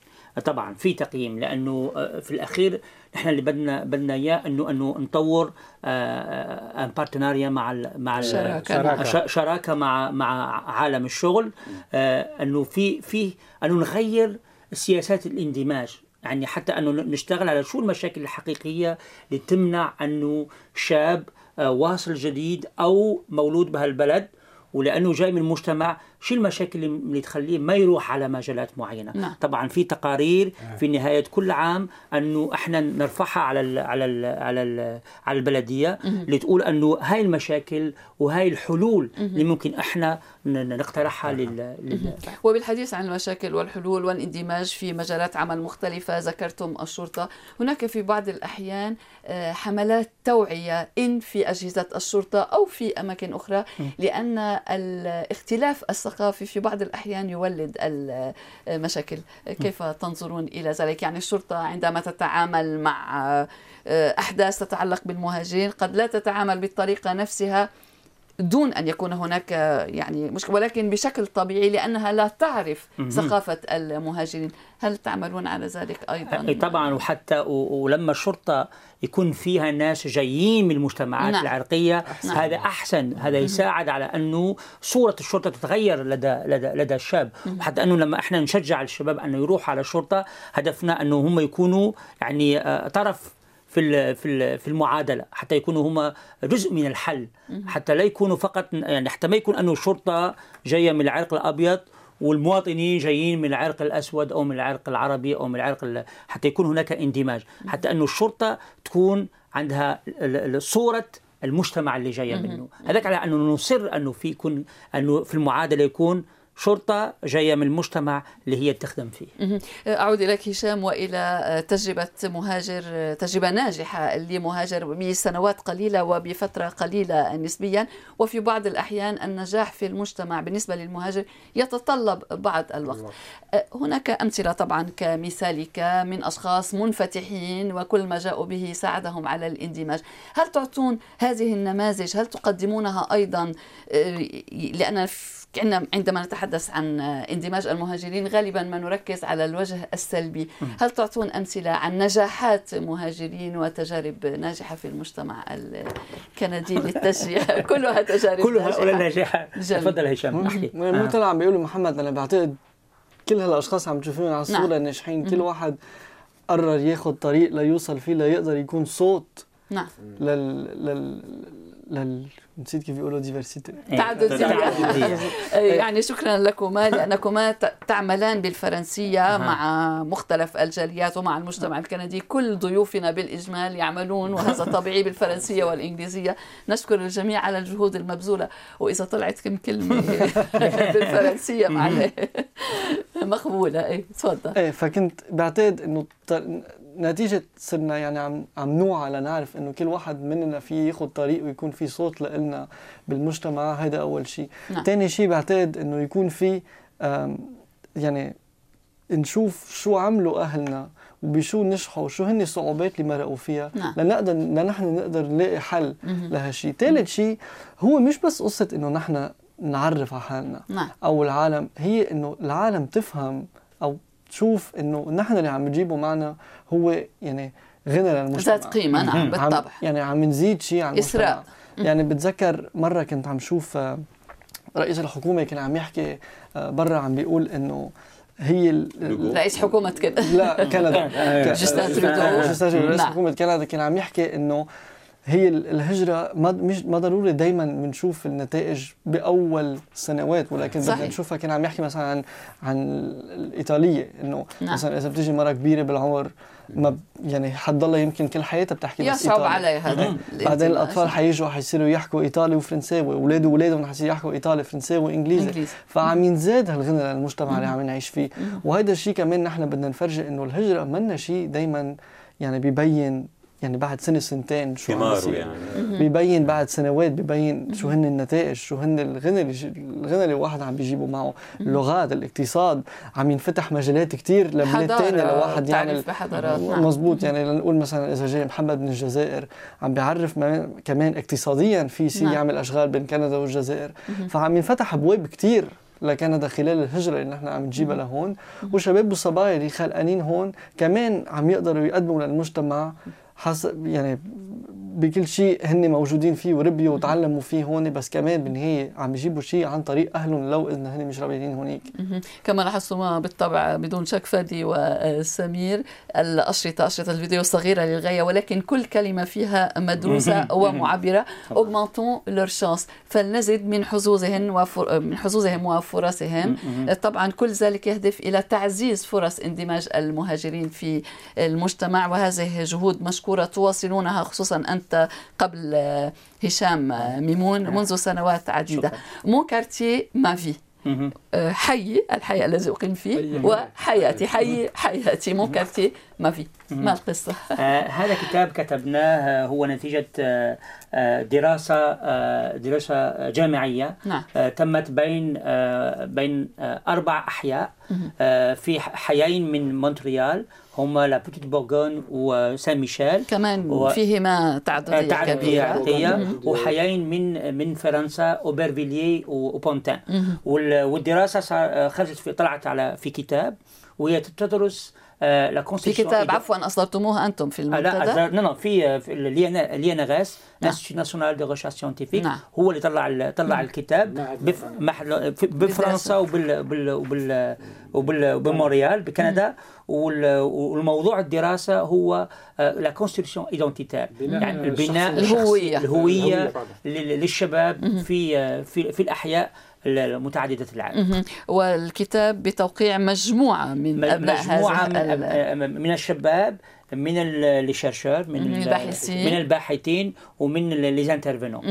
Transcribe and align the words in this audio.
طبعا 0.45 0.75
في 0.75 0.93
تقييم 0.95 1.39
لأنه 1.39 1.93
آه، 1.97 2.21
في 2.21 2.31
الأخير 2.31 2.81
نحن 3.15 3.29
اللي 3.29 3.43
بدنا 3.43 3.85
بدنا 3.85 4.15
إياه 4.15 4.47
إنه 4.47 4.71
إنه 4.71 4.97
نطور 4.99 5.53
ان 5.85 6.91
بارتناريا 6.97 7.49
مع 7.49 7.73
ال 7.73 7.91
مع 7.97 8.19
ال- 8.19 8.25
شراكة. 8.25 8.75
شراكة. 8.75 9.03
ش- 9.27 9.33
شراكة 9.33 9.75
مع 9.75 10.11
مع 10.11 10.61
عالم 10.71 11.05
الشغل 11.05 11.51
آه، 11.95 12.43
إنه 12.43 12.63
في 12.63 13.01
في 13.03 13.33
إنه 13.65 13.75
نغير 13.75 14.39
سياسات 14.73 15.27
الاندماج 15.27 16.01
يعني 16.23 16.47
حتى 16.47 16.73
إنه 16.73 16.91
نشتغل 16.91 17.49
على 17.49 17.63
شو 17.63 17.81
المشاكل 17.81 18.21
الحقيقية 18.21 18.99
اللي 19.31 19.43
تمنع 19.47 19.95
إنه 20.01 20.47
شاب 20.75 21.29
آه، 21.59 21.71
واصل 21.71 22.15
جديد 22.15 22.67
أو 22.81 23.23
مولود 23.29 23.73
بهالبلد 23.73 24.29
ولأنه 24.73 25.13
جاي 25.13 25.33
من 25.33 25.43
مجتمع 25.43 26.01
شو 26.23 26.35
المشاكل 26.35 26.85
اللي 26.85 27.21
تخليه 27.21 27.59
ما 27.59 27.75
يروح 27.75 28.13
على 28.13 28.29
مجالات 28.29 28.79
معينة؟ 28.79 29.13
نعم. 29.15 29.35
طبعا 29.41 29.69
في 29.69 29.85
تقارير 29.85 30.53
في 30.79 30.89
نهايه 30.89 31.25
كل 31.31 31.51
عام 31.51 31.89
أنه 32.15 32.51
إحنا 32.55 32.81
نرفعها 32.81 33.41
على 33.43 33.61
ال 33.61 33.79
على 33.79 34.05
ال 34.05 34.25
على 34.43 34.63
ال 34.63 35.01
على 35.27 35.39
البلدية 35.39 35.99
اللي 36.05 36.39
تقول 36.39 36.63
أنه 36.63 36.99
هاي 37.01 37.21
المشاكل 37.21 37.93
وهاي 38.21 38.49
الحلول 38.49 39.11
اللي 39.19 39.45
ممكن 39.45 39.75
إحنا 39.75 40.21
نقترحها 40.47 41.33
لل, 41.33 41.77
لل... 41.83 42.13
وبالحديث 42.43 42.95
عن 42.95 43.07
المشاكل 43.07 43.55
والحلول 43.55 44.05
والاندماج 44.05 44.67
في 44.67 44.93
مجالات 44.93 45.37
عمل 45.37 45.63
مختلفة 45.63 46.19
ذكرتم 46.19 46.75
الشرطة. 46.83 47.29
هناك 47.61 47.87
في 47.87 48.03
بعض 48.03 48.29
الأحيان 48.29 48.97
آه، 49.27 49.53
حملات 49.53 50.11
توعية 50.25 50.89
إن 50.99 51.21
في 51.21 51.51
أجهزة 51.51 51.87
الشرطة 51.97 52.41
أو 52.41 52.65
في 52.65 52.93
أماكن 52.93 53.35
أخرى 53.35 53.65
لأن 53.99 54.39
الاختلاف 54.71 55.85
الثقافي 55.91 56.47
في 56.47 56.61
بعض 56.61 56.83
الأحيان 56.83 57.31
يولد 57.31 57.77
المشاكل 58.69 59.19
كيف 59.47 59.83
تنظرون 59.83 60.45
إلى 60.45 60.71
ذلك؟ 60.71 61.03
يعني 61.03 61.19
الشرطة 61.19 61.57
عندما 61.57 62.01
تتعامل 62.01 62.81
مع 62.81 63.23
آه، 63.87 64.15
أحداث 64.19 64.59
تتعلق 64.59 65.01
بالمهاجرين 65.05 65.71
قد 65.71 65.97
لا 65.97 66.07
تتعامل 66.07 66.59
بالطريقة 66.59 67.13
نفسها 67.13 67.69
دون 68.39 68.73
أن 68.73 68.89
يكون 68.89 69.13
هناك 69.13 69.51
يعني 69.89 70.31
مشكلة 70.31 70.55
ولكن 70.55 70.91
بشكل 70.91 71.27
طبيعي 71.27 71.71
لأنها 71.71 72.13
لا 72.13 72.29
تعرف 72.29 72.89
ثقافة 73.09 73.59
المهاجرين، 73.71 74.51
هل 74.81 74.97
تعملون 74.97 75.47
على 75.47 75.67
ذلك 75.67 76.11
أيضا؟ 76.11 76.69
طبعا 76.69 76.95
وحتى 76.95 77.39
ولما 77.47 78.13
الشرطة 78.13 78.69
يكون 79.03 79.33
فيها 79.33 79.71
ناس 79.71 80.07
جايين 80.07 80.69
من 80.69 80.77
المجتمعات 80.77 81.33
نعم. 81.33 81.43
العرقية 81.43 82.05
هذا 82.35 82.57
أحسن. 82.57 83.15
هذا 83.17 83.39
يساعد 83.39 83.89
على 83.89 84.05
أنه 84.05 84.57
صورة 84.81 85.17
الشرطة 85.21 85.51
تتغير 85.51 86.03
لدى 86.05 86.37
لدى 86.47 86.67
لدى 86.67 86.95
الشاب. 86.95 87.31
وحتى 87.59 87.83
أنه 87.83 87.97
لما 87.97 88.19
إحنا 88.19 88.41
نشجع 88.41 88.83
الشباب 88.83 89.19
أنه 89.19 89.39
يروحوا 89.39 89.71
على 89.71 89.81
الشرطة 89.81 90.25
هدفنا 90.53 91.03
أنه 91.03 91.21
هم 91.21 91.41
يكونوا 91.41 91.93
يعني 92.21 92.59
آه، 92.59 92.89
طرف 92.89 93.35
في 93.73 94.15
في 94.15 94.59
في 94.59 94.69
المعادلة 94.69 95.25
حتى 95.33 95.57
يكونوا 95.57 95.83
هم 95.89 96.13
جزء 96.45 96.73
من 96.75 96.87
الحل. 96.87 97.29
حتى 97.67 97.95
لا 97.95 98.03
يكونوا 98.03 98.37
فقط 98.37 98.69
يعني 98.73 99.09
حتى 99.09 99.29
ما 99.29 99.37
يكون 99.37 99.57
أنه 99.57 99.73
الشرطه 99.73 100.35
جاية 100.67 100.93
من 100.93 101.01
العرق 101.01 101.35
الأبيض 101.35 101.81
والمواطنين 102.21 102.99
جايين 102.99 103.39
من 103.41 103.45
العرق 103.49 103.83
الأسود 103.83 104.33
أو 104.33 104.45
من 104.45 104.53
العرق 104.55 104.89
العربي 104.89 105.37
أو 105.37 105.49
من 105.49 105.57
العرق 105.57 105.85
ال- 105.85 106.05
حتى 106.29 106.49
يكون 106.49 106.67
هناك 106.67 106.93
اندماج. 106.93 107.43
حتى 107.67 107.91
أنه 107.91 108.05
الشرطة 108.05 108.59
تكون 108.85 109.29
عندها 109.55 110.03
صورة 110.59 111.05
المجتمع 111.45 111.97
اللي 111.97 112.11
جاية 112.11 112.37
منه. 112.37 112.69
هذاك 112.87 113.07
على 113.07 113.17
أنه 113.17 113.37
نصر 113.37 113.97
أنه 113.97 114.13
في 114.13 114.29
يكون 114.29 114.65
أنه 114.95 115.23
في 115.25 115.35
المعادلة 115.35 115.85
يكون 115.85 116.25
شرطة 116.57 117.15
جاية 117.25 117.55
من 117.55 117.63
المجتمع 117.67 118.25
اللي 118.47 118.57
هي 118.57 118.73
تخدم 118.73 119.11
فيه. 119.11 119.27
مهم. 119.41 119.59
أعود 119.87 120.21
إليك 120.21 120.49
هشام 120.49 120.85
وإلى 120.85 121.65
تجربة 121.69 122.09
مهاجر 122.25 123.15
تجربة 123.15 123.51
ناجحة 123.51 124.17
لمهاجر 124.17 124.85
بسنوات 124.85 125.61
قليلة 125.61 126.05
وبفترة 126.05 126.69
قليلة 126.69 127.37
نسبيا. 127.37 127.89
وفي 128.19 128.41
بعض 128.41 128.67
الأحيان 128.67 129.23
النجاح 129.23 129.73
في 129.73 129.87
المجتمع 129.87 130.41
بالنسبة 130.41 130.75
للمهاجر 130.77 131.25
يتطلب 131.57 132.23
بعض 132.31 132.65
الوقت. 132.75 133.13
هناك 133.75 134.11
أمثلة 134.23 134.53
طبعا 134.53 134.83
كمثالك 134.97 135.79
من 136.07 136.25
أشخاص 136.25 136.75
منفتحين 136.75 137.73
وكل 137.73 138.03
ما 138.07 138.19
جاءوا 138.19 138.47
به 138.47 138.73
ساعدهم 138.73 139.29
على 139.29 139.47
الاندماج. 139.47 140.01
هل 140.35 140.49
تعطون 140.49 140.99
هذه 141.19 141.55
النماذج؟ 141.55 142.17
هل 142.17 142.27
تقدمونها 142.27 143.09
أيضا؟ 143.13 143.53
لأن 144.53 145.07
في- 145.07 145.42
كأن 145.53 145.87
عندما 145.95 146.23
نتحدث 146.23 146.71
عن 146.71 147.01
اندماج 147.01 147.67
المهاجرين 147.67 148.27
غالبا 148.27 148.63
ما 148.63 148.79
نركز 148.79 149.25
على 149.25 149.45
الوجه 149.45 149.89
السلبي. 149.95 150.49
هل 150.81 150.91
تعطون 150.91 151.31
أمثلة 151.31 151.71
عن 151.71 151.99
نجاحات 151.99 152.75
مهاجرين 152.75 153.57
وتجارب 153.57 154.27
ناجحة 154.27 154.77
في 154.77 154.89
المجتمع 154.89 155.45
الكندي 155.51 156.75
للتشجيع؟ 156.87 157.61
كلها 157.61 158.03
تجارب 158.03 158.41
كل 158.41 158.59
هؤلاء 158.59 158.97
ناجحة. 158.97 159.49
تفضل 159.61 160.07
هشام 160.07 160.47
احكي. 160.47 160.71
مو 160.75 161.07
طلع 161.07 161.27
عم 161.27 161.39
بيقولوا 161.39 161.61
محمد 161.61 161.99
أنا 161.99 162.11
بعتقد 162.11 162.57
كل 163.29 163.41
هالأشخاص 163.41 163.89
عم 163.89 164.01
تشوفون 164.01 164.33
على 164.33 164.43
الصورة 164.43 164.67
نعم. 164.67 164.83
ناجحين. 164.83 165.31
كل 165.31 165.41
واحد 165.41 165.77
قرر 166.49 166.79
ياخذ 166.79 167.13
طريق 167.13 167.53
ليوصل 167.55 168.01
فيه 168.01 168.15
ليقدر 168.15 168.57
يكون 168.57 168.85
صوت 168.85 169.47
نعم. 169.71 169.87
لل... 170.21 170.65
لل... 170.87 171.23
لل 171.93 172.27
نسيت 172.59 172.83
كيف 172.83 172.97
بيقولوا 172.97 173.19
ديفرسيتي 173.19 173.73
إيه. 173.93 173.97
تعددية. 173.99 175.19
يعني 175.55 176.03
شكرا 176.03 176.39
لكما 176.39 176.91
لأنكما 176.91 177.53
تعملان 177.89 178.41
بالفرنسية 178.41 179.21
مع 179.37 180.03
مختلف 180.05 180.57
الجاليات 180.57 181.17
ومع 181.17 181.39
المجتمع 181.39 181.79
الكندي. 181.79 182.21
كل 182.21 182.57
ضيوفنا 182.57 183.11
بالإجمال 183.11 183.77
يعملون 183.77 184.33
وهذا 184.33 184.65
طبيعي 184.65 185.03
بالفرنسية 185.03 185.65
والإنجليزية. 185.65 186.37
نشكر 186.69 186.95
الجميع 186.95 187.41
على 187.41 187.59
الجهود 187.59 187.97
المبذولة. 187.97 188.49
وإذا 188.81 189.05
طلعت 189.05 189.41
كم 189.41 189.57
كلمة 189.57 190.01
بالفرنسية 190.95 191.69
معلش 191.69 192.11
مقبولة. 193.23 193.87
إيه 193.87 194.05
تفضل. 194.15 194.53
إيه 194.57 194.71
فكنت 194.71 195.21
بعتقد 195.31 195.81
إنه 195.81 196.07
ط- 196.27 196.43
نتيجة 196.99 197.43
صرنا 197.57 197.99
يعني 197.99 198.19
عم 198.19 198.45
عم 198.57 198.79
نوعى 198.79 199.11
لنعرف 199.11 199.57
إنه 199.57 199.73
كل 199.73 199.87
واحد 199.87 200.23
مننا 200.23 200.59
في 200.59 200.89
ياخذ 200.89 201.07
طريق 201.07 201.45
ويكون 201.45 201.71
في 201.71 201.87
صوت 201.87 202.21
لنا 202.21 202.69
بالمجتمع. 203.09 203.75
هذا 203.75 204.01
أول 204.01 204.27
شيء، 204.27 204.49
نعم. 204.71 204.85
ثاني 204.85 205.09
شيء 205.09 205.29
بعتقد 205.29 205.79
إنه 205.79 206.01
يكون 206.01 206.29
في 206.29 206.63
يعني 207.97 208.35
نشوف 209.11 209.75
شو 209.75 209.97
عملوا 209.97 210.41
أهلنا 210.41 210.89
وبشو 211.23 211.63
نجحوا 211.63 212.05
وشو 212.05 212.25
هن 212.25 212.41
الصعوبات 212.41 213.01
اللي 213.01 213.09
مرقوا 213.09 213.37
فيها 213.37 213.71
نعم. 213.75 213.95
لنقدر 213.97 214.33
لنحن 214.33 214.95
نقدر 214.95 215.27
نلاقي 215.27 215.61
حل 215.61 215.95
لهالشيء، 216.05 216.75
ثالث 216.79 217.09
شيء 217.09 217.39
هو 217.81 217.99
مش 217.99 218.19
بس 218.19 218.43
قصة 218.43 218.69
إنه 218.73 218.89
نحن 218.89 219.31
نعرف 219.59 220.15
على 220.15 220.23
حالنا 220.23 220.63
نعم. 220.69 220.89
أو 221.05 221.23
العالم 221.23 221.69
هي 221.79 222.11
إنه 222.11 222.37
العالم 222.41 222.87
تفهم 222.87 223.47
أو 223.83 223.97
تشوف 224.37 224.73
إنه 224.79 225.11
نحن 225.11 225.37
اللي 225.37 225.49
عم 225.49 225.69
نجيبه 225.69 225.97
معنا 225.97 226.35
هو 226.73 226.97
يعني 227.23 227.53
غنى 227.89 228.13
للمجتمع. 228.15 228.55
ذات 228.57 228.65
قيمة 228.65 229.03
نعم 229.05 229.17
عم 229.17 229.31
بالطبع. 229.31 229.71
يعني 229.83 230.01
عم 230.01 230.25
نزيد 230.25 230.63
شيء 230.63 230.83
على 230.83 230.91
المجتمع. 230.93 231.23
إثراء. 231.25 231.45
يعني 231.79 232.03
بتذكر 232.03 232.71
مرة 232.75 233.03
كنت 233.03 233.29
عم 233.29 233.39
شوف 233.39 233.77
آه، 233.77 233.99
رئيس 234.77 234.99
الحكومة 234.99 235.43
كان 235.43 235.59
عم 235.59 235.77
يحكي 235.77 236.19
آه، 236.57 236.71
برا 236.71 236.99
عم 236.99 237.15
بيقول 237.15 237.49
إنه 237.49 237.91
هي 238.39 238.71
ال- 238.71 239.33
رئيس 239.37 239.59
حكومة 239.59 239.91
كيبيك 239.91 240.23
لا 240.23 240.65
كندا. 240.65 240.91
ترودو. 241.09 241.53
جوستن 241.61 241.93
ترودو، 241.93 242.87
رئيس 242.87 243.01
نعم. 243.01 243.11
حكومة 243.13 243.31
كندا 243.33 243.65
كان 243.65 243.81
عم 243.81 243.97
يحكي 243.97 244.35
إنه 244.35 244.67
هي 245.25 245.49
ال- 245.49 245.67
الهجرة 245.67 246.31
ما 246.35 246.53
مش 246.53 246.85
ما 246.85 246.99
ضروري 246.99 247.33
دايما 247.33 247.65
بنشوف 247.65 248.27
النتائج 248.27 248.91
بأول 249.07 249.79
سنوات 249.95 250.53
ولكن 250.53 250.81
بدنا. 250.81 251.07
نشوفها 251.07 251.39
كان 251.39 251.51
عم 251.51 251.65
يحكي 251.65 251.83
مثلا 251.83 252.03
عن 252.03 252.23
عن 252.63 252.77
الإيطالية 253.37 254.11
إنه 254.23 254.47
نعم. 254.61 254.73
مثلا 254.75 254.99
إذا 254.99 255.09
بتيجي 255.09 255.33
مرة 255.33 255.53
كبيرة 255.53 255.83
بالعمر 255.83 256.31
ما 256.77 256.91
ب- 256.91 256.99
يعني 257.25 257.51
حتضلها 257.51 257.99
يمكن 258.01 258.29
كل 258.29 258.43
حياتها 258.43 258.75
بتحكي 258.75 259.11
بس 259.11 259.21
يصعب 259.25 259.41
إيطالي 259.41 259.55
علي 259.55 259.79
هذا 259.79 260.17
بعدين. 260.45 260.71
الأطفال 260.71 261.09
حيجوا 261.09 261.49
حيصيروا 261.49 261.87
يحكوا 261.89 262.21
إيطالي 262.23 262.57
وفرنساوي 262.57 263.15
أولاده 263.15 263.49
وأولادهم 263.49 263.87
حيصيروا 263.87 264.13
يحكوا 264.13 264.33
إيطالي 264.33 264.65
فرنساوي 264.65 265.15
إنجليزي. 265.15 265.67
فعم 265.87 266.25
ينزاد 266.25 266.71
هالغنى 266.71 267.03
للمجتمع 267.15 267.57
اللي 267.57 267.67
عم 267.67 267.81
نعيش 267.81 268.09
فيه 268.09 268.31
وهذا 268.65 268.93
الشيء 268.93 269.15
كمان 269.15 269.43
نحن 269.43 269.67
بدنا 269.67 269.89
نفرجي 269.89 270.29
إنه 270.29 270.45
الهجرة 270.45 270.85
منا 270.85 271.17
شيء 271.17 271.47
دايما 271.49 271.97
يعني 272.41 272.59
بيبين 272.59 273.27
يعني 273.63 273.77
بعد 273.77 274.01
سنة 274.01 274.19
سنتين 274.19 274.77
شو 274.77 274.93
عم 274.93 274.99
ثماره. 274.99 275.31
يعني. 275.35 275.99
بيبين 275.99 276.47
بعد 276.47 276.69
سنوات 276.69 277.13
بيبين 277.13 277.75
شو 277.75 277.89
هن 277.89 278.05
النتائج 278.05 278.57
شو 278.57 278.77
هن 278.77 278.99
الغنى 279.01 279.41
الغنى 279.41 280.25
اللي 280.25 280.35
الواحد 280.35 280.63
عم 280.63 280.77
بيجيبه 280.77 281.07
معه. 281.07 281.35
اللغات 281.61 282.13
الاقتصاد 282.13 282.83
عم 283.17 283.31
ينفتح 283.31 283.73
مجالات 283.73 284.09
كتير 284.17 284.47
لبلاد 284.47 284.89
تانية 284.89 285.23
لواحد 285.33 285.69
يعمل 285.69 286.03
نعم. 286.71 286.85
مزبوط 286.85 287.23
يعني 287.23 287.45
لنقول 287.45 287.75
مثلا 287.77 288.13
إذا 288.13 288.27
جاي 288.27 288.45
محمد 288.45 288.81
من 288.81 288.89
الجزائر 288.89 289.45
عم 289.83 289.95
بيعرف 289.95 290.39
ما- 290.39 290.69
كمان 290.85 291.17
اقتصاديا 291.17 291.85
في 291.85 292.09
شيء 292.09 292.25
نعم. 292.25 292.33
يعمل 292.35 292.57
أشغال 292.57 292.89
بين 292.89 293.07
كندا 293.07 293.37
والجزائر. 293.37 293.91
فعم 294.29 294.57
ينفتح 294.57 294.95
أبواب 294.95 295.27
كتير 295.27 295.65
لكندا 296.03 296.49
خلال 296.49 296.83
الهجرة 296.83 297.19
اللي 297.19 297.31
نحن 297.35 297.49
عم 297.49 297.65
نجيبها 297.67 297.97
لهون. 297.97 298.37
وشباب 298.73 299.09
والصبايا 299.09 299.57
اللي 299.57 299.69
خلقانين 299.69 300.21
هون 300.21 300.53
كمان 300.77 301.25
عم 301.29 301.51
يقدروا 301.51 301.85
يقدموا 301.87 302.23
للمجتمع 302.23 302.93
حسب 303.37 303.87
يعني 303.87 304.21
بكل 304.95 305.29
شيء 305.29 305.61
هن 305.65 305.91
موجودين 305.91 306.35
فيه 306.35 306.55
وربيوا 306.55 306.95
وتعلموا 306.95 307.41
فيه 307.41 307.65
هون 307.65 307.93
بس 307.93 308.11
كمان 308.11 308.45
بالنهاية 308.45 308.93
عم 308.97 309.15
يجيبوا 309.15 309.43
شيء 309.43 309.67
عن 309.67 309.83
طريق 309.83 310.17
أهلهم 310.17 310.51
لو 310.51 310.69
إذا 310.69 310.97
هن 310.97 311.07
مش 311.07 311.21
رابطين 311.21 311.55
هونيك. 311.55 311.83
كما 312.45 312.63
لاحظتما 312.63 313.19
بالطبع 313.19 313.77
بدون 313.77 314.05
شك 314.07 314.27
فادي 314.27 314.63
وسمير 314.65 315.83
الأشرطة 316.17 316.87
أشرطة 316.87 317.13
الفيديو 317.13 317.43
صغيرة 317.43 317.85
للغاية 317.85 318.23
ولكن 318.23 318.61
كل 318.61 318.85
كلمة 318.85 319.25
فيها 319.25 319.73
مدروسة 319.77 320.47
ومعبرة. 320.53 321.25
augmentons 321.51 322.31
leur 322.31 322.51
chance. 322.61 322.83
فلنزد 323.05 323.65
من 323.65 323.85
حظوظهن 323.85 324.51
وفر... 324.51 325.01
من 325.01 325.17
حظوظهم 325.17 325.67
وفرصهم. 325.67 326.57
طبعا 327.03 327.31
كل 327.31 327.53
ذلك 327.53 327.87
يهدف 327.87 328.21
إلى 328.21 328.43
تعزيز 328.43 329.05
فرص 329.05 329.39
اندماج 329.39 329.89
المهاجرين 329.95 330.69
في 330.69 331.03
المجتمع. 331.39 332.07
وهذه 332.07 332.65
جهود 332.65 333.03
مشكورة 333.03 333.45
تواصلونها 333.45 334.23
خصوصا 334.23 334.63
أنت 334.83 335.09
قبل 335.39 335.75
هشام 336.45 336.89
ميمون 337.27 337.61
منذ 337.75 337.95
سنوات 337.95 338.51
عديدة. 338.51 338.93
mon 339.25 339.47
quartier, 339.47 340.09
ma 340.15 340.35
vie. 340.35 340.55
آه، 341.35 341.53
حي 341.53 342.03
الحي 342.13 342.45
الذي 342.45 342.71
أقيم 342.71 342.95
فيه 342.95 343.17
حي. 343.17 343.41
وحياتي 343.47 344.27
حي. 344.27 344.69
حياتي 344.75 345.35
mon 345.35 345.51
quartier, 345.53 345.91
ma 346.23 346.31
vie 346.31 346.47
ما 346.71 346.93
القصة 346.93 347.33
آه 347.53 347.81
هذا 347.89 348.15
كتاب 348.15 348.49
كتبناه 348.49 349.47
هو 349.47 349.67
نتيجة 349.67 350.07
آه 350.19 350.59
آه 350.95 351.23
دراسة 351.23 351.75
آه 351.75 352.57
دراسة 352.57 353.31
جامعية. 353.31 353.97
نعم. 354.05 354.23
آه 354.37 354.49
تمت 354.49 354.91
بين 354.91 355.35
آه 355.43 356.05
بين 356.05 356.49
آه 356.59 356.81
أربع 356.89 357.19
أحياء. 357.29 357.73
آه 358.21 358.55
في 358.55 358.81
حيين 358.81 359.53
من 359.53 359.81
مونتريال 359.81 360.45
هما 360.79 361.07
La 361.07 361.19
Petite-Bourgogne 361.19 362.05
وسان 362.11 362.79
ميشيل. 362.79 363.25
كمان 363.25 363.71
و- 363.71 363.89
فيهما 363.89 364.59
تعددية 364.65 365.09
تعددية 365.09 365.77
كبيرة. 365.77 366.41
وحيين 366.45 367.11
من 367.11 367.55
من 367.55 367.75
فرنسا 367.75 368.31
اوبرفيليي 368.31 369.25
وبونتان 369.29 370.01
وال- 370.45 370.83
والدراسة 370.85 371.41
صار- 371.41 371.89
خرجت 371.89 372.19
في 372.19 372.33
طلعت 372.33 372.67
على 372.67 372.97
في 372.97 373.11
كتاب. 373.11 373.55
وهي 373.99 374.21
تدرس 374.21 374.95
آه، 374.97 375.02
لا 375.23 375.63
في 375.63 375.69
constitution 375.77 375.97
كتاب 375.97 376.31
عفوا 376.31 376.67
أصدرتموه 376.67 377.27
أنتم 377.27 377.51
في 377.51 377.63
آه، 377.63 377.65
لا 377.65 377.79
المنتدى 377.79 378.37
لا 378.37 378.43
لا 378.43 378.55
في 378.55 379.01
في 379.01 379.13
اليانا 379.13 379.75
l'INRS 379.75 380.39
نعم. 380.61 380.71
Institut 380.71 380.97
national 380.97 381.37
de 381.37 381.51
recherche 381.51 381.75
scientifique 381.75 382.25
نعم. 382.25 382.39
هو 382.59 382.71
اللي 382.71 382.81
طلع 382.81 383.07
ال- 383.07 383.35
طلع 383.35 383.61
الكتاب 383.61 384.37
فرنسا. 384.47 384.73
محل 384.81 385.35
في- 385.35 385.47
بفرنسا 385.47 386.17
وبال 386.17 386.63
بال 386.63 386.91
وبال 386.91 387.57
وبال 387.95 388.41
بمونريال 388.41 389.03
بكندا 389.03 389.55
وال- 389.89 390.41
والموضوع 390.41 391.21
الدراسة 391.21 391.81
هو 391.81 392.29
la 392.59 392.91
construction 392.91 393.47
identitaire 393.53 394.07
بناء 394.21 394.43
يعني 394.43 394.69
البناء. 394.69 395.11
الهوية. 395.79 396.53
لل- 396.85 397.21
للشباب 397.21 397.99
في 397.99 398.65
في 398.65 398.93
في 398.93 399.03
الأحياء 399.03 399.51
المتعدده 399.87 400.67
العالم 400.75 401.11
مهم. 401.11 401.25
والكتاب 401.49 402.43
بتوقيع 402.43 402.99
مجموعة 402.99 403.75
من 403.75 404.05
أبناء 404.05 404.41
مجموعة 404.43 404.89
من, 404.89 404.97
هذا 404.97 405.55
من 405.55 405.93
الشباب 405.93 406.57
من 406.95 407.41
les 407.61 407.73
chercheurs 407.73 408.29
من 408.29 408.43
من 408.51 408.55
ال- 408.57 408.63
الباحثين. 408.63 409.27
من 409.27 409.37
الباحثين 409.37 410.15
ومن 410.39 410.71
les 410.71 411.15
intervenants 411.15 411.63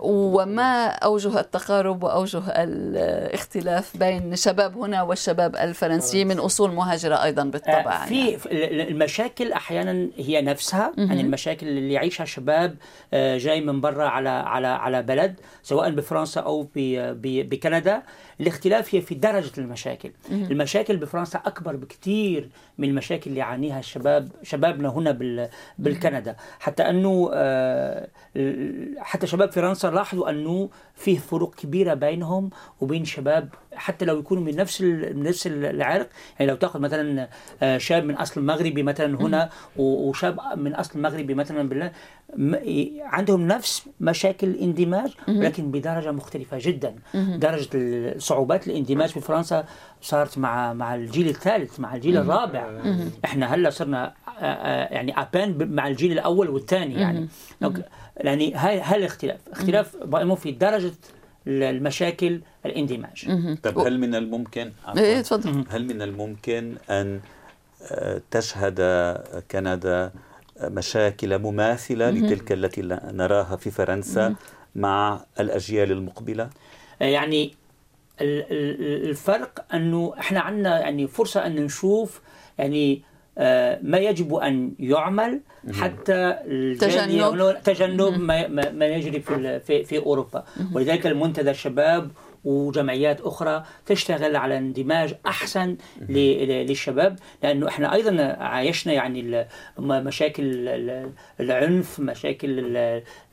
وما 0.00 0.86
أوجه 0.86 1.40
التقارب 1.40 2.02
وأوجه 2.02 2.42
الاختلاف 2.48 3.96
بين 3.96 4.36
شباب 4.36 4.78
هنا 4.78 5.02
والشباب 5.02 5.56
الفرنسي 5.56 6.24
من 6.24 6.38
أصول 6.38 6.72
مهاجرة 6.72 7.22
أيضا 7.24 7.44
بالطبع. 7.44 7.74
يعني. 7.74 8.36
في 8.38 8.46
ال- 8.46 8.88
المشاكل 8.88 9.52
أحيانا 9.52 10.08
هي 10.18 10.42
نفسها 10.42 10.92
يعني 10.98 11.20
المشاكل 11.20 11.68
اللي 11.68 11.92
يعيشها 11.94 12.24
شباب 12.24 12.76
آه، 13.14 13.38
جاي 13.38 13.60
من 13.60 13.80
برا 13.80 14.04
على 14.08 14.28
على 14.28 14.66
على 14.66 15.02
بلد 15.02 15.34
سواء 15.62 15.90
بفرنسا 15.90 16.40
أو 16.40 16.68
بكندا. 16.74 18.02
الاختلاف 18.40 18.94
هي 18.94 19.00
في 19.00 19.14
درجة 19.14 19.52
المشاكل. 19.58 20.10
المشاكل 20.30 20.96
بفرنسا 20.96 21.38
أكبر 21.38 21.76
بكثير 21.76 22.48
من 22.78 22.88
المشاكل 22.88 23.30
اللي 23.30 23.40
يعانيها 23.40 23.78
الشباب 23.78 24.28
شبابنا 24.42 24.88
هنا 24.88 25.10
بال 25.10 25.48
بالكندا. 25.78 26.36
حتى 26.60 26.82
أنه 26.82 27.30
آه، 27.34 28.08
حتى 28.98 29.26
شباب 29.26 29.52
فرنسا 29.52 29.86
لاحظوا 29.86 30.30
أنه 30.30 30.70
فيه 30.94 31.18
فروق 31.18 31.54
كبيرة 31.54 31.94
بينهم 31.94 32.50
وبين 32.80 33.04
شباب 33.04 33.48
حتى 33.74 34.04
لو 34.04 34.18
يكونوا 34.18 34.42
من 34.42 34.56
نفس 34.56 34.80
من 34.80 35.22
نفس 35.22 35.46
العرق 35.46 36.08
يعني 36.38 36.50
لو 36.50 36.56
تاخذ 36.56 36.80
مثلا 36.80 37.28
آه، 37.62 37.78
شاب 37.78 38.04
من 38.04 38.14
أصل 38.14 38.44
مغربي 38.44 38.82
مثلا 38.82 39.20
هنا 39.20 39.50
وشاب 39.76 40.40
من 40.56 40.74
أصل 40.74 41.00
مغربي 41.00 41.34
مثلا 41.34 41.68
بالله 41.68 41.92
عندهم 43.00 43.46
نفس 43.46 43.86
مشاكل 44.00 44.46
الاندماج 44.46 45.10
ولكن 45.28 45.70
بدرجة 45.70 46.12
مختلفة 46.12 46.58
جدا. 46.60 46.94
درجة 47.14 48.18
صعوبات 48.18 48.66
الاندماج 48.66 49.08
في 49.08 49.20
فرنسا 49.20 49.64
صارت 50.00 50.38
مع 50.38 50.72
مع 50.72 50.94
الجيل 50.94 51.28
الثالث 51.28 51.80
مع 51.80 51.94
الجيل 51.94 52.16
الرابع. 52.16 52.82
إحنا 53.24 53.54
هلأ 53.54 53.70
صرنا 53.70 54.14
آه، 54.28 54.44
آه، 54.44 54.94
يعني 54.94 55.20
أبان 55.20 55.74
مع 55.74 55.86
الجيل 55.88 56.12
الأول 56.12 56.50
والثاني 56.50 56.94
يعني. 56.94 57.28
يعني 58.16 58.54
هاي 58.54 58.80
هاي 58.80 58.98
الاختلاف. 58.98 59.40
اختلاف 59.52 59.96
في 60.34 60.52
درجة 60.52 60.92
المشاكل 61.46 62.40
الاندماج. 62.66 63.28
طب 63.62 63.78
هل 63.78 64.00
من 64.00 64.14
الممكن؟ 64.14 64.72
إيه 64.96 65.20
تفضل 65.20 65.64
هل 65.70 65.84
من 65.86 66.02
الممكن 66.02 66.76
أن 66.90 67.20
آه، 67.90 68.20
تشهد 68.30 68.80
كندا 69.50 70.12
مشاكل 70.64 71.38
مماثلة 71.38 72.10
لتلك 72.10 72.52
التي 72.52 72.82
نراها 73.04 73.56
في 73.56 73.70
فرنسا 73.70 74.34
مع 74.74 75.24
الأجيال 75.40 75.92
المقبلة؟ 75.92 76.50
يعني 77.00 77.54
الفرق 78.20 79.64
أنه 79.74 80.14
إحنا 80.18 80.40
عندنا 80.40 80.80
يعني 80.80 81.06
فرصة 81.08 81.46
أن 81.46 81.56
نشوف 81.56 82.20
يعني 82.58 83.02
آه، 83.38 83.78
ما 83.82 83.98
يجب 83.98 84.34
أن 84.34 84.72
يعمل 84.78 85.40
حتى 85.72 86.36
تجنب. 86.80 87.56
تجنب 87.64 88.20
ما, 88.20 88.48
ما 88.70 88.86
يجري 88.86 89.20
في 89.20 89.60
في, 89.60 89.84
في 89.84 89.98
أوروبا. 89.98 90.44
ولذلك 90.74 91.06
المنتدى 91.06 91.50
الشباب 91.50 92.10
وجمعيات 92.44 93.20
أخرى 93.20 93.64
تشتغل 93.86 94.36
على 94.36 94.58
اندماج 94.58 95.14
أحسن 95.26 95.76
للشباب 96.08 97.18
لأنه 97.42 97.68
إحنا 97.68 97.94
أيضا 97.94 98.22
عايشنا 98.40 98.92
يعني 98.92 99.46
مشاكل 99.78 100.68
العنف 101.40 102.00
مشاكل 102.00 102.76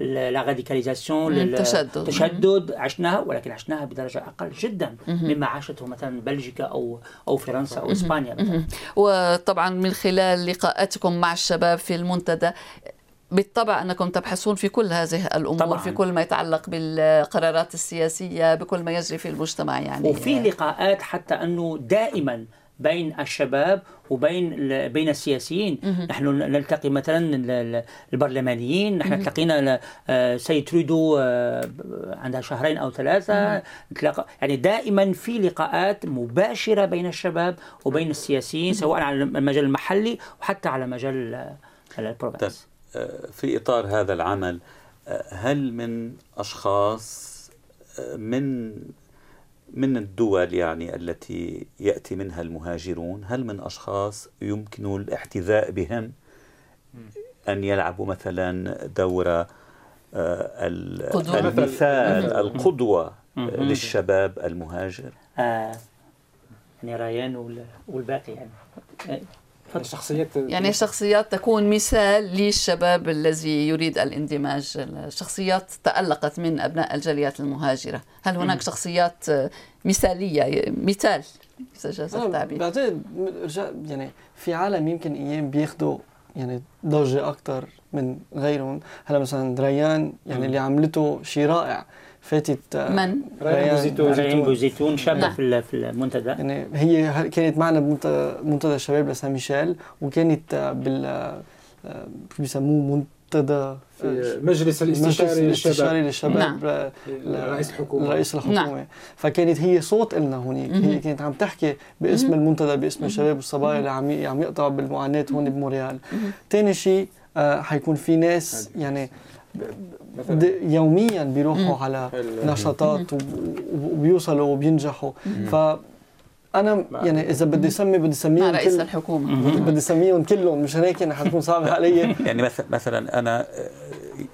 الراديكاليزاسيون 0.02 1.38
التشدد 1.38 1.98
التشدد 1.98 2.72
عشناها 2.72 3.20
ولكن 3.20 3.52
عشناها 3.52 3.86
بدرجة 3.86 4.20
أقل 4.20 4.50
جدا 4.50 4.96
مما 5.08 5.46
عاشته 5.46 5.86
مثلا 5.86 6.22
بلجيكا 6.22 6.64
أو 6.64 7.00
أو 7.28 7.38
فرنسا 7.38 7.80
أو 7.80 7.92
إسبانيا 7.92 8.34
مثلا. 8.34 8.64
وطبعا 8.96 9.70
من 9.70 9.92
خلال 9.92 10.46
لقاءاتكم 10.46 11.20
مع 11.20 11.34
الشباب 11.34 11.78
في 11.78 11.96
المنتدى 11.96 12.52
بالطبع 13.32 13.82
أنكم 13.82 14.10
تبحثون 14.10 14.56
في 14.56 14.70
كل 14.70 14.86
هذه 14.86 15.26
الأمور 15.26 15.60
طبعاً. 15.60 15.78
في 15.78 15.92
كل 15.92 16.12
ما 16.12 16.22
يتعلق 16.22 16.70
بالقرارات 16.70 17.74
السياسية 17.74 18.56
بكل 18.56 18.84
ما 18.84 18.92
يجري 18.92 19.18
في 19.18 19.30
المجتمع 19.30 19.80
يعني. 19.80 20.10
وفي 20.10 20.40
لقاءات 20.40 21.02
حتى 21.02 21.34
أنه 21.34 21.78
دائما 21.82 22.46
بين 22.80 23.20
الشباب 23.20 23.82
وبين 24.10 24.50
بين 24.88 25.10
السياسيين. 25.10 25.80
نحن 26.10 26.26
نلتقي 26.26 26.90
مثلا 26.90 27.20
البرلمانيين. 28.14 28.98
نحن 28.98 29.14
التقينا 29.14 29.80
آه، 30.10 30.38
سيد 30.38 30.68
ترودو 30.68 31.18
آه، 31.20 31.70
عندها 32.08 32.42
شهرين 32.42 32.78
أو 32.78 32.92
ثلاثة. 32.92 33.62
نتلاقى 33.92 34.26
يعني 34.42 34.56
دائما 34.56 35.14
في 35.14 35.40
لقاءات 35.40 36.06
مباشرة 36.06 36.86
بين 36.86 37.06
الشباب 37.06 37.56
وبين 37.86 38.10
السياسيين 38.10 38.74
سواء 38.74 39.02
على 39.02 39.24
المجال 39.24 39.64
المحلي 39.64 40.18
وحتى 40.42 40.70
على 40.70 40.88
مجال 40.88 41.50
البروفنس 42.00 42.68
في 43.32 43.58
إطار 43.58 43.88
هذا 43.88 44.14
العمل 44.14 44.60
هل 45.30 45.74
من 45.74 46.14
أشخاص 46.38 47.38
من 48.16 48.74
من 49.74 49.98
الدول 49.98 50.54
يعني 50.54 50.96
التي 50.96 51.68
يأتي 51.80 52.16
منها 52.16 52.42
المهاجرون 52.42 53.24
هل 53.28 53.46
من 53.46 53.60
أشخاص 53.60 54.30
يمكن 54.42 54.96
الاحتذاء 54.96 55.72
بهم؟ 55.72 56.12
أن 57.48 57.64
يلعبوا 57.64 58.06
مثلا 58.06 58.78
دور 58.88 59.46
آه، 60.14 60.68
المثال 60.68 62.34
القدوة 62.34 63.14
للشباب 63.38 64.40
المهاجر؟ 64.40 65.12
آه 65.40 65.72
يعني 66.84 66.96
ريان 66.96 67.64
والباقي 67.88 68.34
يعني. 68.34 68.50
الشخصيات 69.76 70.28
يعني 70.36 70.74
شخصيات 70.74 71.32
تكون 71.32 71.70
مثال 71.70 72.24
للشباب 72.24 73.10
الذي 73.10 73.68
يريد 73.68 73.98
الاندماج. 73.98 74.88
شخصيات 75.10 75.72
تألقت 75.84 76.40
من 76.40 76.60
أبناء 76.60 76.96
الجاليات 76.96 77.40
المهاجرة. 77.40 78.02
هل 78.24 78.38
هناك 78.38 78.62
شخصيات 78.62 79.26
مثالية؟ 79.86 80.74
مثال. 80.84 81.24
إذا 81.80 81.92
جاز 81.92 82.16
التعبير. 82.16 82.60
بعتقد 82.60 83.02
يعني 83.90 84.10
في 84.36 84.54
عالم 84.54 84.88
يمكن 84.88 85.14
أيام 85.14 85.50
بياخذوا 85.50 85.98
يعني 86.36 86.62
ضجة 86.86 87.30
أكثر 87.30 87.68
من 87.94 88.20
غيرهم. 88.36 88.80
هلا 89.06 89.20
مثلا 89.20 89.62
ريان 89.62 90.14
يعني 90.26 90.46
اللي 90.46 90.58
عملته 90.58 91.20
شيء 91.24 91.46
رائع. 91.46 91.86
فاتت 92.28 92.76
آه، 92.76 92.90
من؟ 92.90 93.22
ريان 93.42 93.76
بوزيتون. 93.76 94.12
ريان 94.12 94.44
بوزيتون 94.44 94.98
شابة 94.98 95.20
نعم. 95.20 95.32
في 95.32 95.62
في 95.62 95.74
المنتدى. 95.74 96.30
يعني 96.30 96.68
هي 96.74 97.30
كانت 97.30 97.58
معنا 97.58 97.80
بمنتدى 97.80 98.76
الشباب 98.76 99.10
لسان 99.10 99.32
ميشيل 99.32 99.76
وكانت 100.02 100.54
آه، 100.54 100.72
بال 100.72 101.06
آه، 101.06 102.08
بيسموه؟ 102.40 103.06
منتدى 103.32 103.76
في 104.00 104.40
مجلس 104.44 104.84
الاستشاري 104.84 105.42
للشباب. 105.42 105.96
للشباب 105.96 106.38
نعم. 106.38 106.60
رئيس 107.54 107.70
الحكومة. 107.70 108.10
رئيس 108.10 108.36
الحكومة. 108.36 108.56
نعم. 108.56 108.86
فكانت 109.16 109.62
هي 109.62 109.82
صوت 109.82 110.16
لنا 110.16 110.38
هناك. 110.38 110.72
هي 110.72 111.00
كانت 111.00 111.22
عم 111.22 111.32
تحكي 111.34 111.76
باسم 112.02 112.34
المنتدى 112.34 112.76
باسم 112.76 113.06
الشباب 113.06 113.36
والصبايا 113.36 113.80
اللي 113.80 113.90
عم 113.90 114.26
عم 114.26 114.42
يقطعوا 114.42 114.70
بالمعاناة 114.70 115.26
هون 115.32 115.50
بمونريال 115.50 115.98
ثاني 116.50 116.74
شيء 116.74 117.08
حيكون 117.38 117.96
في 117.96 118.16
ناس 118.16 118.70
يعني 118.76 119.10
يوميا 120.62 121.24
بيروحوا 121.24 121.78
على 121.84 122.10
نشاطات 122.46 123.14
وبيوصلوا 123.74 124.48
وبينجحوا. 124.48 125.12
ف 125.52 125.56
أنا 126.56 126.86
يعني 126.92 127.30
إذا 127.30 127.46
بدي 127.46 127.68
اسمي 127.68 127.98
بدي 127.98 128.12
اسميهم 128.12 128.56
رئيس 128.56 128.76
كل... 128.76 128.82
الحكومة. 128.82 129.60
بدي 129.60 129.78
اسميهم 129.78 130.24
كلهم 130.24 130.62
مشان 130.62 130.84
هيك 130.84 131.02
يعني 131.02 131.14
حتكون 131.14 131.42
صعبة 131.42 131.72
علي. 131.72 132.00
يعني 132.28 132.50
مثلا 132.70 133.20
أنا 133.20 133.48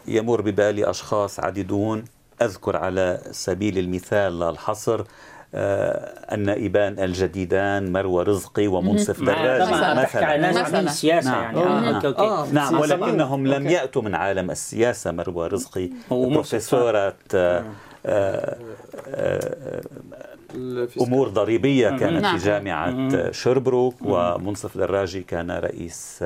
يمر 0.07 0.41
ببالي 0.41 0.89
أشخاص 0.89 1.39
عديدون. 1.39 2.05
أذكر 2.41 2.77
على 2.77 3.21
سبيل 3.31 3.77
المثال 3.77 4.39
لا 4.39 4.49
الحصر 4.49 4.99
آه، 4.99 5.05
النائبان 5.53 6.99
الجديدان 6.99 7.91
مروى 7.91 8.23
رزقي 8.23 8.67
ومنصف 8.67 9.23
دراج 9.23 9.61
مثلا. 9.61 10.61
مثلا 10.61 10.79
السياسة 10.79 11.41
يعني. 11.41 11.57
آه. 11.57 12.01
آه. 12.05 12.43
آه. 12.43 12.47
نعم 12.51 12.79
ولكنهم 12.79 13.47
لم 13.47 13.67
يأتوا 13.67 14.01
من 14.01 14.15
عالم 14.15 14.51
السياسة 14.51 15.11
مروى 15.11 15.47
رزقي 15.47 15.89
بروفيسوره 16.11 17.13
آه 17.35 17.63
آه 18.05 18.57
أمور 21.01 21.29
ضريبية 21.29 21.89
كانت 21.89 22.21
نعم. 22.21 22.37
في 22.37 22.45
جامعة 22.45 23.31
شربروك 23.31 23.95
ومنصف 24.01 24.77
دراجي 24.77 25.21
كان 25.21 25.51
رئيس 25.51 26.23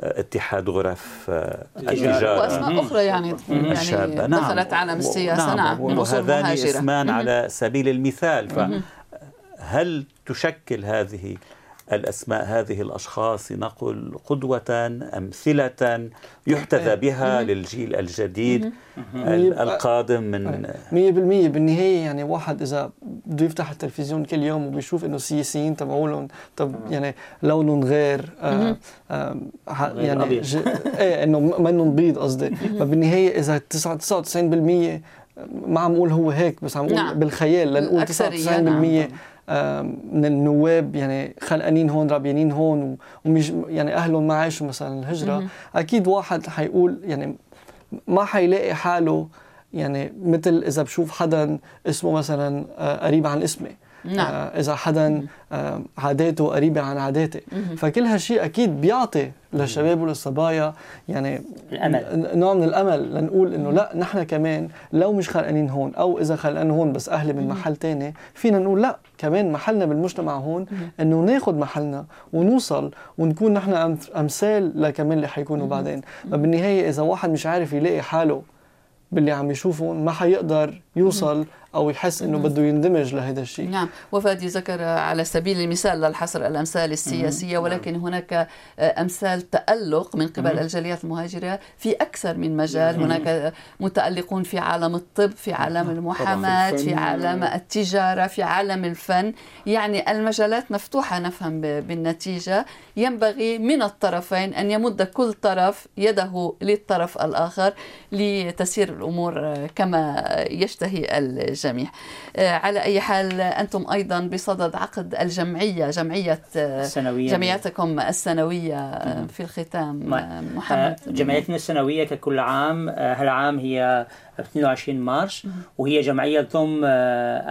اتحاد 0.00 0.68
غرف 0.68 1.26
آه، 1.28 1.66
التجارة. 1.76 2.38
وأسماء 2.40 2.80
أخرى 2.80 3.04
يعني, 3.04 3.36
يعني 3.48 4.14
نعم. 4.14 4.40
دخلت 4.40 4.72
عالم 4.72 4.98
السياسة. 4.98 5.54
نعم, 5.54 5.56
نعم. 5.56 5.80
وهذان 5.80 6.46
اسمان 6.46 7.10
على 7.10 7.46
سبيل 7.50 7.88
المثال. 7.88 8.50
فهل 8.50 10.06
تشكل 10.26 10.84
هذه 10.84 11.36
الأسماء 11.92 12.44
هذه 12.44 12.80
الأشخاص 12.80 13.52
نقول 13.52 14.18
قدوة 14.26 14.96
أمثلة 15.16 16.08
يحتذى 16.46 16.96
بها 16.96 17.42
للجيل 17.42 17.96
الجديد 17.96 18.72
القادم 19.34 20.22
من 20.22 20.66
100% 20.66 20.70
بالنهاية 20.92 21.98
يعني 22.04 22.22
واحد 22.22 22.62
إذا 22.62 22.90
بده 23.02 23.46
يفتح 23.46 23.70
التلفزيون 23.70 24.24
كل 24.24 24.42
يوم 24.42 24.66
وبيشوف 24.66 25.04
إنه 25.04 25.16
السياسيين 25.16 25.76
تبعولهم 25.76 26.28
طب 26.56 26.74
يعني 26.90 27.14
لونهم 27.42 27.84
غير 27.84 28.30
آه 28.40 28.76
آه 29.10 29.36
يعني 29.96 30.42
إيه 30.98 31.22
إنه 31.22 31.40
منهم 31.40 31.94
بيض 31.94 32.18
قصدي. 32.18 32.56
فبالنهاية 32.56 33.38
إذا 33.38 33.60
99% 34.98 35.14
ما 35.66 35.80
عم 35.80 35.94
أقول 35.94 36.10
هو 36.10 36.30
هيك 36.30 36.64
بس 36.64 36.76
عم 36.76 36.84
أقول 36.84 36.96
نعم. 36.96 37.18
بالخيال 37.18 37.72
لنقول 37.74 38.06
99% 38.06 38.48
نعم. 38.48 39.08
من 40.12 40.24
النواب 40.24 40.96
يعني 40.96 41.34
خلقانين 41.40 41.90
هون 41.90 42.10
رابيانين 42.10 42.52
هون 42.52 42.96
ومش 43.24 43.52
يعني 43.68 43.94
أهلهم 43.94 44.26
ما 44.26 44.34
عاشوا 44.34 44.66
مثلا 44.66 44.98
الهجرة. 45.00 45.38
أكيد 45.74 46.06
واحد 46.06 46.46
حيقول 46.46 47.00
يعني 47.04 47.36
ما 48.08 48.24
حيلاقي 48.24 48.74
حاله 48.74 49.28
يعني 49.74 50.12
مثل 50.22 50.64
إذا 50.66 50.82
بشوف 50.82 51.10
حدا 51.10 51.58
اسمه 51.86 52.12
مثلا 52.12 52.64
آه، 52.78 53.06
قريب 53.06 53.26
عن 53.26 53.42
اسمي. 53.42 53.70
نعم. 54.04 54.34
آه 54.34 54.60
إذا 54.60 54.74
حدا 54.74 55.26
آه 55.52 55.80
عاداته 55.98 56.46
قريبة 56.46 56.80
عن 56.80 56.98
عاداتي. 56.98 57.40
فكل 57.76 58.02
هالشيء 58.02 58.44
أكيد 58.44 58.80
بيعطي 58.80 59.30
للشباب 59.52 60.00
وللصبايا 60.00 60.74
يعني 61.08 61.42
الأمل. 61.72 62.30
نوع 62.38 62.54
من 62.54 62.64
الأمل 62.64 63.14
لنقول 63.14 63.54
إنه 63.54 63.70
لا 63.70 63.92
نحن 63.96 64.22
كمان 64.22 64.68
لو 64.92 65.12
مش 65.12 65.30
خلقانين 65.30 65.70
هون 65.70 65.94
أو 65.94 66.18
إذا 66.18 66.36
خلقان 66.36 66.70
هون 66.70 66.92
بس 66.92 67.08
أهلي 67.08 67.32
من 67.32 67.48
محل 67.48 67.76
تاني 67.76 68.14
فينا 68.34 68.58
نقول 68.58 68.82
لا 68.82 68.98
كمان 69.18 69.52
محلنا 69.52 69.84
بالمجتمع 69.86 70.36
هون 70.36 70.66
إنه 71.00 71.20
ناخذ 71.20 71.54
محلنا 71.54 72.04
ونوصل 72.32 72.90
ونكون 73.18 73.54
نحن 73.54 73.98
أمثال 74.16 74.82
لكمان 74.82 75.12
اللي 75.12 75.28
حيكونوا 75.28 75.66
بعدين. 75.66 76.00
فبالنهايه 76.30 76.88
إذا 76.88 77.02
واحد 77.02 77.30
مش 77.30 77.46
عارف 77.46 77.72
يلاقي 77.72 78.02
حاله 78.02 78.42
باللي 79.12 79.32
عم 79.32 79.50
يشوفهم 79.50 80.04
ما 80.04 80.12
حيقدر 80.12 80.80
يوصل 80.96 81.46
أو 81.74 81.90
يحس 81.90 82.22
إنه 82.22 82.38
بده 82.38 82.62
يندمج 82.62 83.14
لهذا 83.14 83.40
الشيء. 83.40 83.68
نعم. 83.68 83.88
وفادي 84.12 84.46
ذكر 84.46 84.82
على 84.82 85.24
سبيل 85.24 85.60
المثال 85.60 86.00
للحصر 86.00 86.46
الأمثال 86.46 86.92
السياسية 86.92 87.58
ولكن 87.58 87.96
هناك 87.96 88.48
أمثال 88.78 89.50
تألق 89.50 90.16
من 90.16 90.28
قبل 90.28 90.58
الجاليات 90.58 91.04
المهاجرة 91.04 91.60
في 91.78 91.92
أكثر 91.92 92.36
من 92.36 92.56
مجال. 92.56 93.02
هناك 93.02 93.52
متألقون 93.80 94.42
في 94.42 94.58
عالم 94.58 94.94
الطب 94.94 95.30
في 95.30 95.52
عالم 95.52 95.90
المحاماة 95.90 96.70
في 96.70 96.94
عالم 96.94 97.44
التجارة 97.44 98.26
في 98.26 98.42
عالم 98.42 98.84
الفن. 98.84 99.32
يعني 99.66 100.10
المجالات 100.10 100.72
مفتوحة 100.72 101.18
نفهم 101.18 101.60
بالنتيجة. 101.60 102.66
ينبغي 102.96 103.58
من 103.58 103.82
الطرفين 103.82 104.54
أن 104.54 104.70
يمد 104.70 105.02
كل 105.02 105.32
طرف 105.32 105.86
يده 105.96 106.54
للطرف 106.62 107.18
الآخر 107.18 107.72
لتسير 108.12 108.88
الأمور 108.88 109.66
كما 109.74 110.24
يشتهي 110.50 111.18
الجميع 111.18 111.63
آه، 112.36 112.50
على 112.50 112.82
أي 112.82 113.00
حال 113.00 113.40
أنتم 113.40 113.86
أيضا 113.92 114.20
بصدد 114.20 114.76
عقد 114.76 115.14
الجمعية 115.14 115.90
جمعية 115.90 116.40
السنوية. 116.56 117.30
جمعيتكم 117.30 118.00
السنوية 118.00 119.00
في 119.26 119.40
الختام. 119.40 120.10
محمد. 120.56 120.96
جمعيتنا 121.06 121.56
السنوية 121.56 122.04
ككل 122.04 122.38
عام 122.38 122.88
هالعام 122.88 123.58
هي 123.58 124.06
22 124.40 125.00
مارس 125.00 125.46
وهي 125.78 126.00
جمعية 126.00 126.40
تضم 126.40 126.80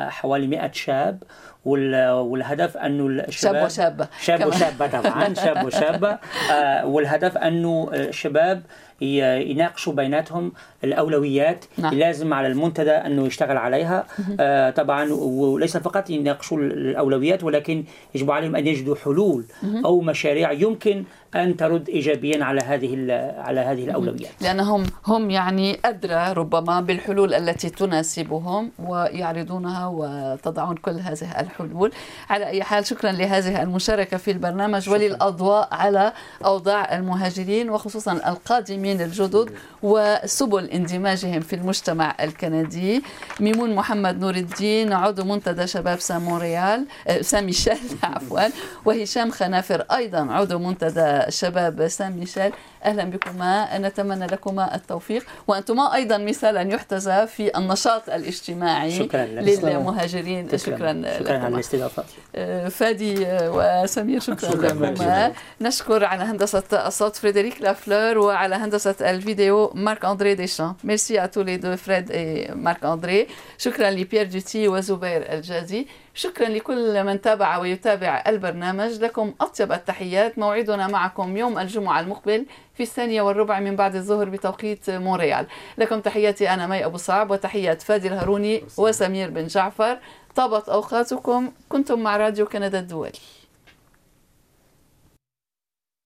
حوالي 0.09 0.47
100 0.47 0.72
شاب 0.72 1.24
والهدف 1.66 2.78
أنه 2.78 3.05
الشباب 3.05 3.53
شاب 3.53 3.66
وشابة. 3.66 4.07
شاب 4.22 4.47
وشابة 4.47 4.88
طبعا 4.88 5.34
شاب 5.34 5.66
وشابة. 5.66 6.18
والهدف 6.93 7.38
أنه 7.38 7.89
الشباب 7.93 8.61
يناقشوا 9.03 9.93
بيناتهم 9.93 10.51
الأولويات 10.83 11.65
نعم. 11.77 11.93
لازم 11.93 12.33
على 12.33 12.47
المنتدى 12.47 12.91
أنه 12.91 13.25
يشتغل 13.25 13.57
عليها. 13.57 14.05
آه 14.39 14.69
طبعا 14.69 15.11
وليس 15.13 15.77
فقط 15.77 16.09
يناقشوا 16.09 16.57
الأولويات 16.57 17.43
ولكن 17.43 17.83
يجب 18.15 18.31
عليهم 18.31 18.55
أن 18.55 18.67
يجدوا 18.67 18.95
حلول 18.95 19.45
أو 19.85 20.01
مشاريع 20.01 20.51
يمكن 20.51 21.03
أن 21.36 21.57
ترد 21.57 21.89
ايجابيا 21.89 22.43
على 22.43 22.61
هذه 22.61 22.93
على 23.38 23.59
هذه 23.59 23.84
الأولويات. 23.84 24.31
لأنهم 24.41 24.84
هم 25.07 25.29
يعني 25.29 25.79
أدرى 25.86 26.34
ربما 26.34 26.81
بالحلول 26.81 27.34
التي 27.34 27.69
تناسبهم 27.69 28.71
ويعرضونها 28.79 29.88
وتضعون 29.88 30.75
كل 30.75 30.99
هذه 30.99 31.39
الحلول. 31.39 31.91
على 32.29 32.45
أي 32.45 32.63
حال 32.63 32.86
شكرا 32.86 33.11
لهذه 33.11 33.61
المشاركة 33.63 34.17
في 34.17 34.31
البرنامج. 34.31 34.89
وللأضواء 34.89 35.67
على 35.71 36.13
أوضاع 36.45 36.97
المهاجرين 36.97 37.69
وخصوصا 37.69 38.13
القادمين 38.13 39.01
الجدد 39.01 39.49
وسبل 39.84 40.65
اندماجهم 40.65 41.39
في 41.39 41.55
المجتمع 41.55 42.15
الكندي. 42.21 43.03
ميمون 43.39 43.75
محمد 43.75 44.19
نور 44.19 44.36
الدين 44.36 44.93
عضو 44.93 45.23
منتدى 45.23 45.67
شباب 45.67 45.99
سان 45.99 46.21
مونريال 46.21 46.86
آه، 47.07 47.21
سان 47.21 47.43
ميشيل 47.43 47.77
عفوا 48.03 48.41
وهشام 48.86 49.31
خنافر 49.31 49.81
أيضا 49.81 50.31
عضو 50.31 50.59
منتدى 50.59 51.22
شباب 51.30 51.88
سان 51.88 52.11
ميشيل. 52.11 52.51
أهلا 52.86 53.03
بكما. 53.03 53.78
نتمنى 53.78 54.26
لكما 54.26 54.76
التوفيق. 54.76 55.26
وأنتما 55.47 55.93
أيضا 55.93 56.17
مثالا 56.17 56.74
يحتذى 56.74 57.28
في 57.28 57.57
النشاط 57.57 58.09
الاجتماعي 58.09 58.91
شكرا 58.99 59.26
للمهاجرين. 59.26 60.57
شكرا, 60.57 60.57
شكرا, 60.57 61.19
شكرا 61.19 61.38
على 61.38 61.55
الاستضافة. 61.55 62.03
آه، 62.36 62.67
فادي 62.67 63.28
وسمير 63.30 64.19
شكرا, 64.19 64.51
شكرا 64.51 64.74
لكما. 64.74 65.34
نشكر 65.61 66.05
على 66.05 66.24
هندسة 66.24 66.63
الصوت 66.88 67.15
فريدريك 67.15 67.61
لافلور 67.61 68.17
وعلى 68.17 68.55
هندسة 68.55 68.95
الفيديو 69.01 69.71
مارك 69.76 70.05
اندري 70.05 70.36
ديشان 70.36 70.74
merci 70.84 71.23
à 71.23 71.25
tous 71.25 71.44
les 71.44 71.57
deux 71.57 71.75
فريد 71.76 72.11
et 72.11 72.51
مارك 72.55 72.84
اندري 72.84 73.28
شكرا 73.57 73.89
لبيير 73.89 74.26
دوتي 74.26 74.67
وزبير 74.67 75.34
الجازي. 75.34 75.88
شكرا 76.16 76.49
لكل 76.49 77.03
من 77.03 77.22
تابع 77.22 77.57
ويتابع 77.57 78.24
البرنامج. 78.28 78.91
لكم 78.91 79.34
أطيب 79.41 79.72
التحيات. 79.72 80.39
موعدنا 80.39 80.88
معكم 80.88 81.38
يوم 81.38 81.59
الجمعة 81.59 81.99
المقبل 81.99 82.45
في 82.74 82.84
الثانية 82.84 83.22
والربع 83.22 83.59
من 83.59 83.76
بعد 83.76 83.95
الظهر 83.95 84.30
بتوقيت 84.30 84.89
مونريال. 84.89 85.45
لكم 85.78 85.99
تحياتي 85.99 86.49
أنا 86.49 86.68
مي 86.68 86.86
أبو 86.86 86.97
صعب 86.97 87.32
وتحيات 87.32 87.82
فادي 87.82 88.07
الهاروني 88.07 88.64
وسمير 88.78 89.30
بن 89.30 89.47
جعفر. 89.47 89.99
طابت 90.36 90.70
أوقاتكم. 90.70 91.51
كنتم 91.70 91.99
مع 91.99 92.18
راديو 92.18 92.45
كندا 92.45 92.80
الدولي 92.80 93.11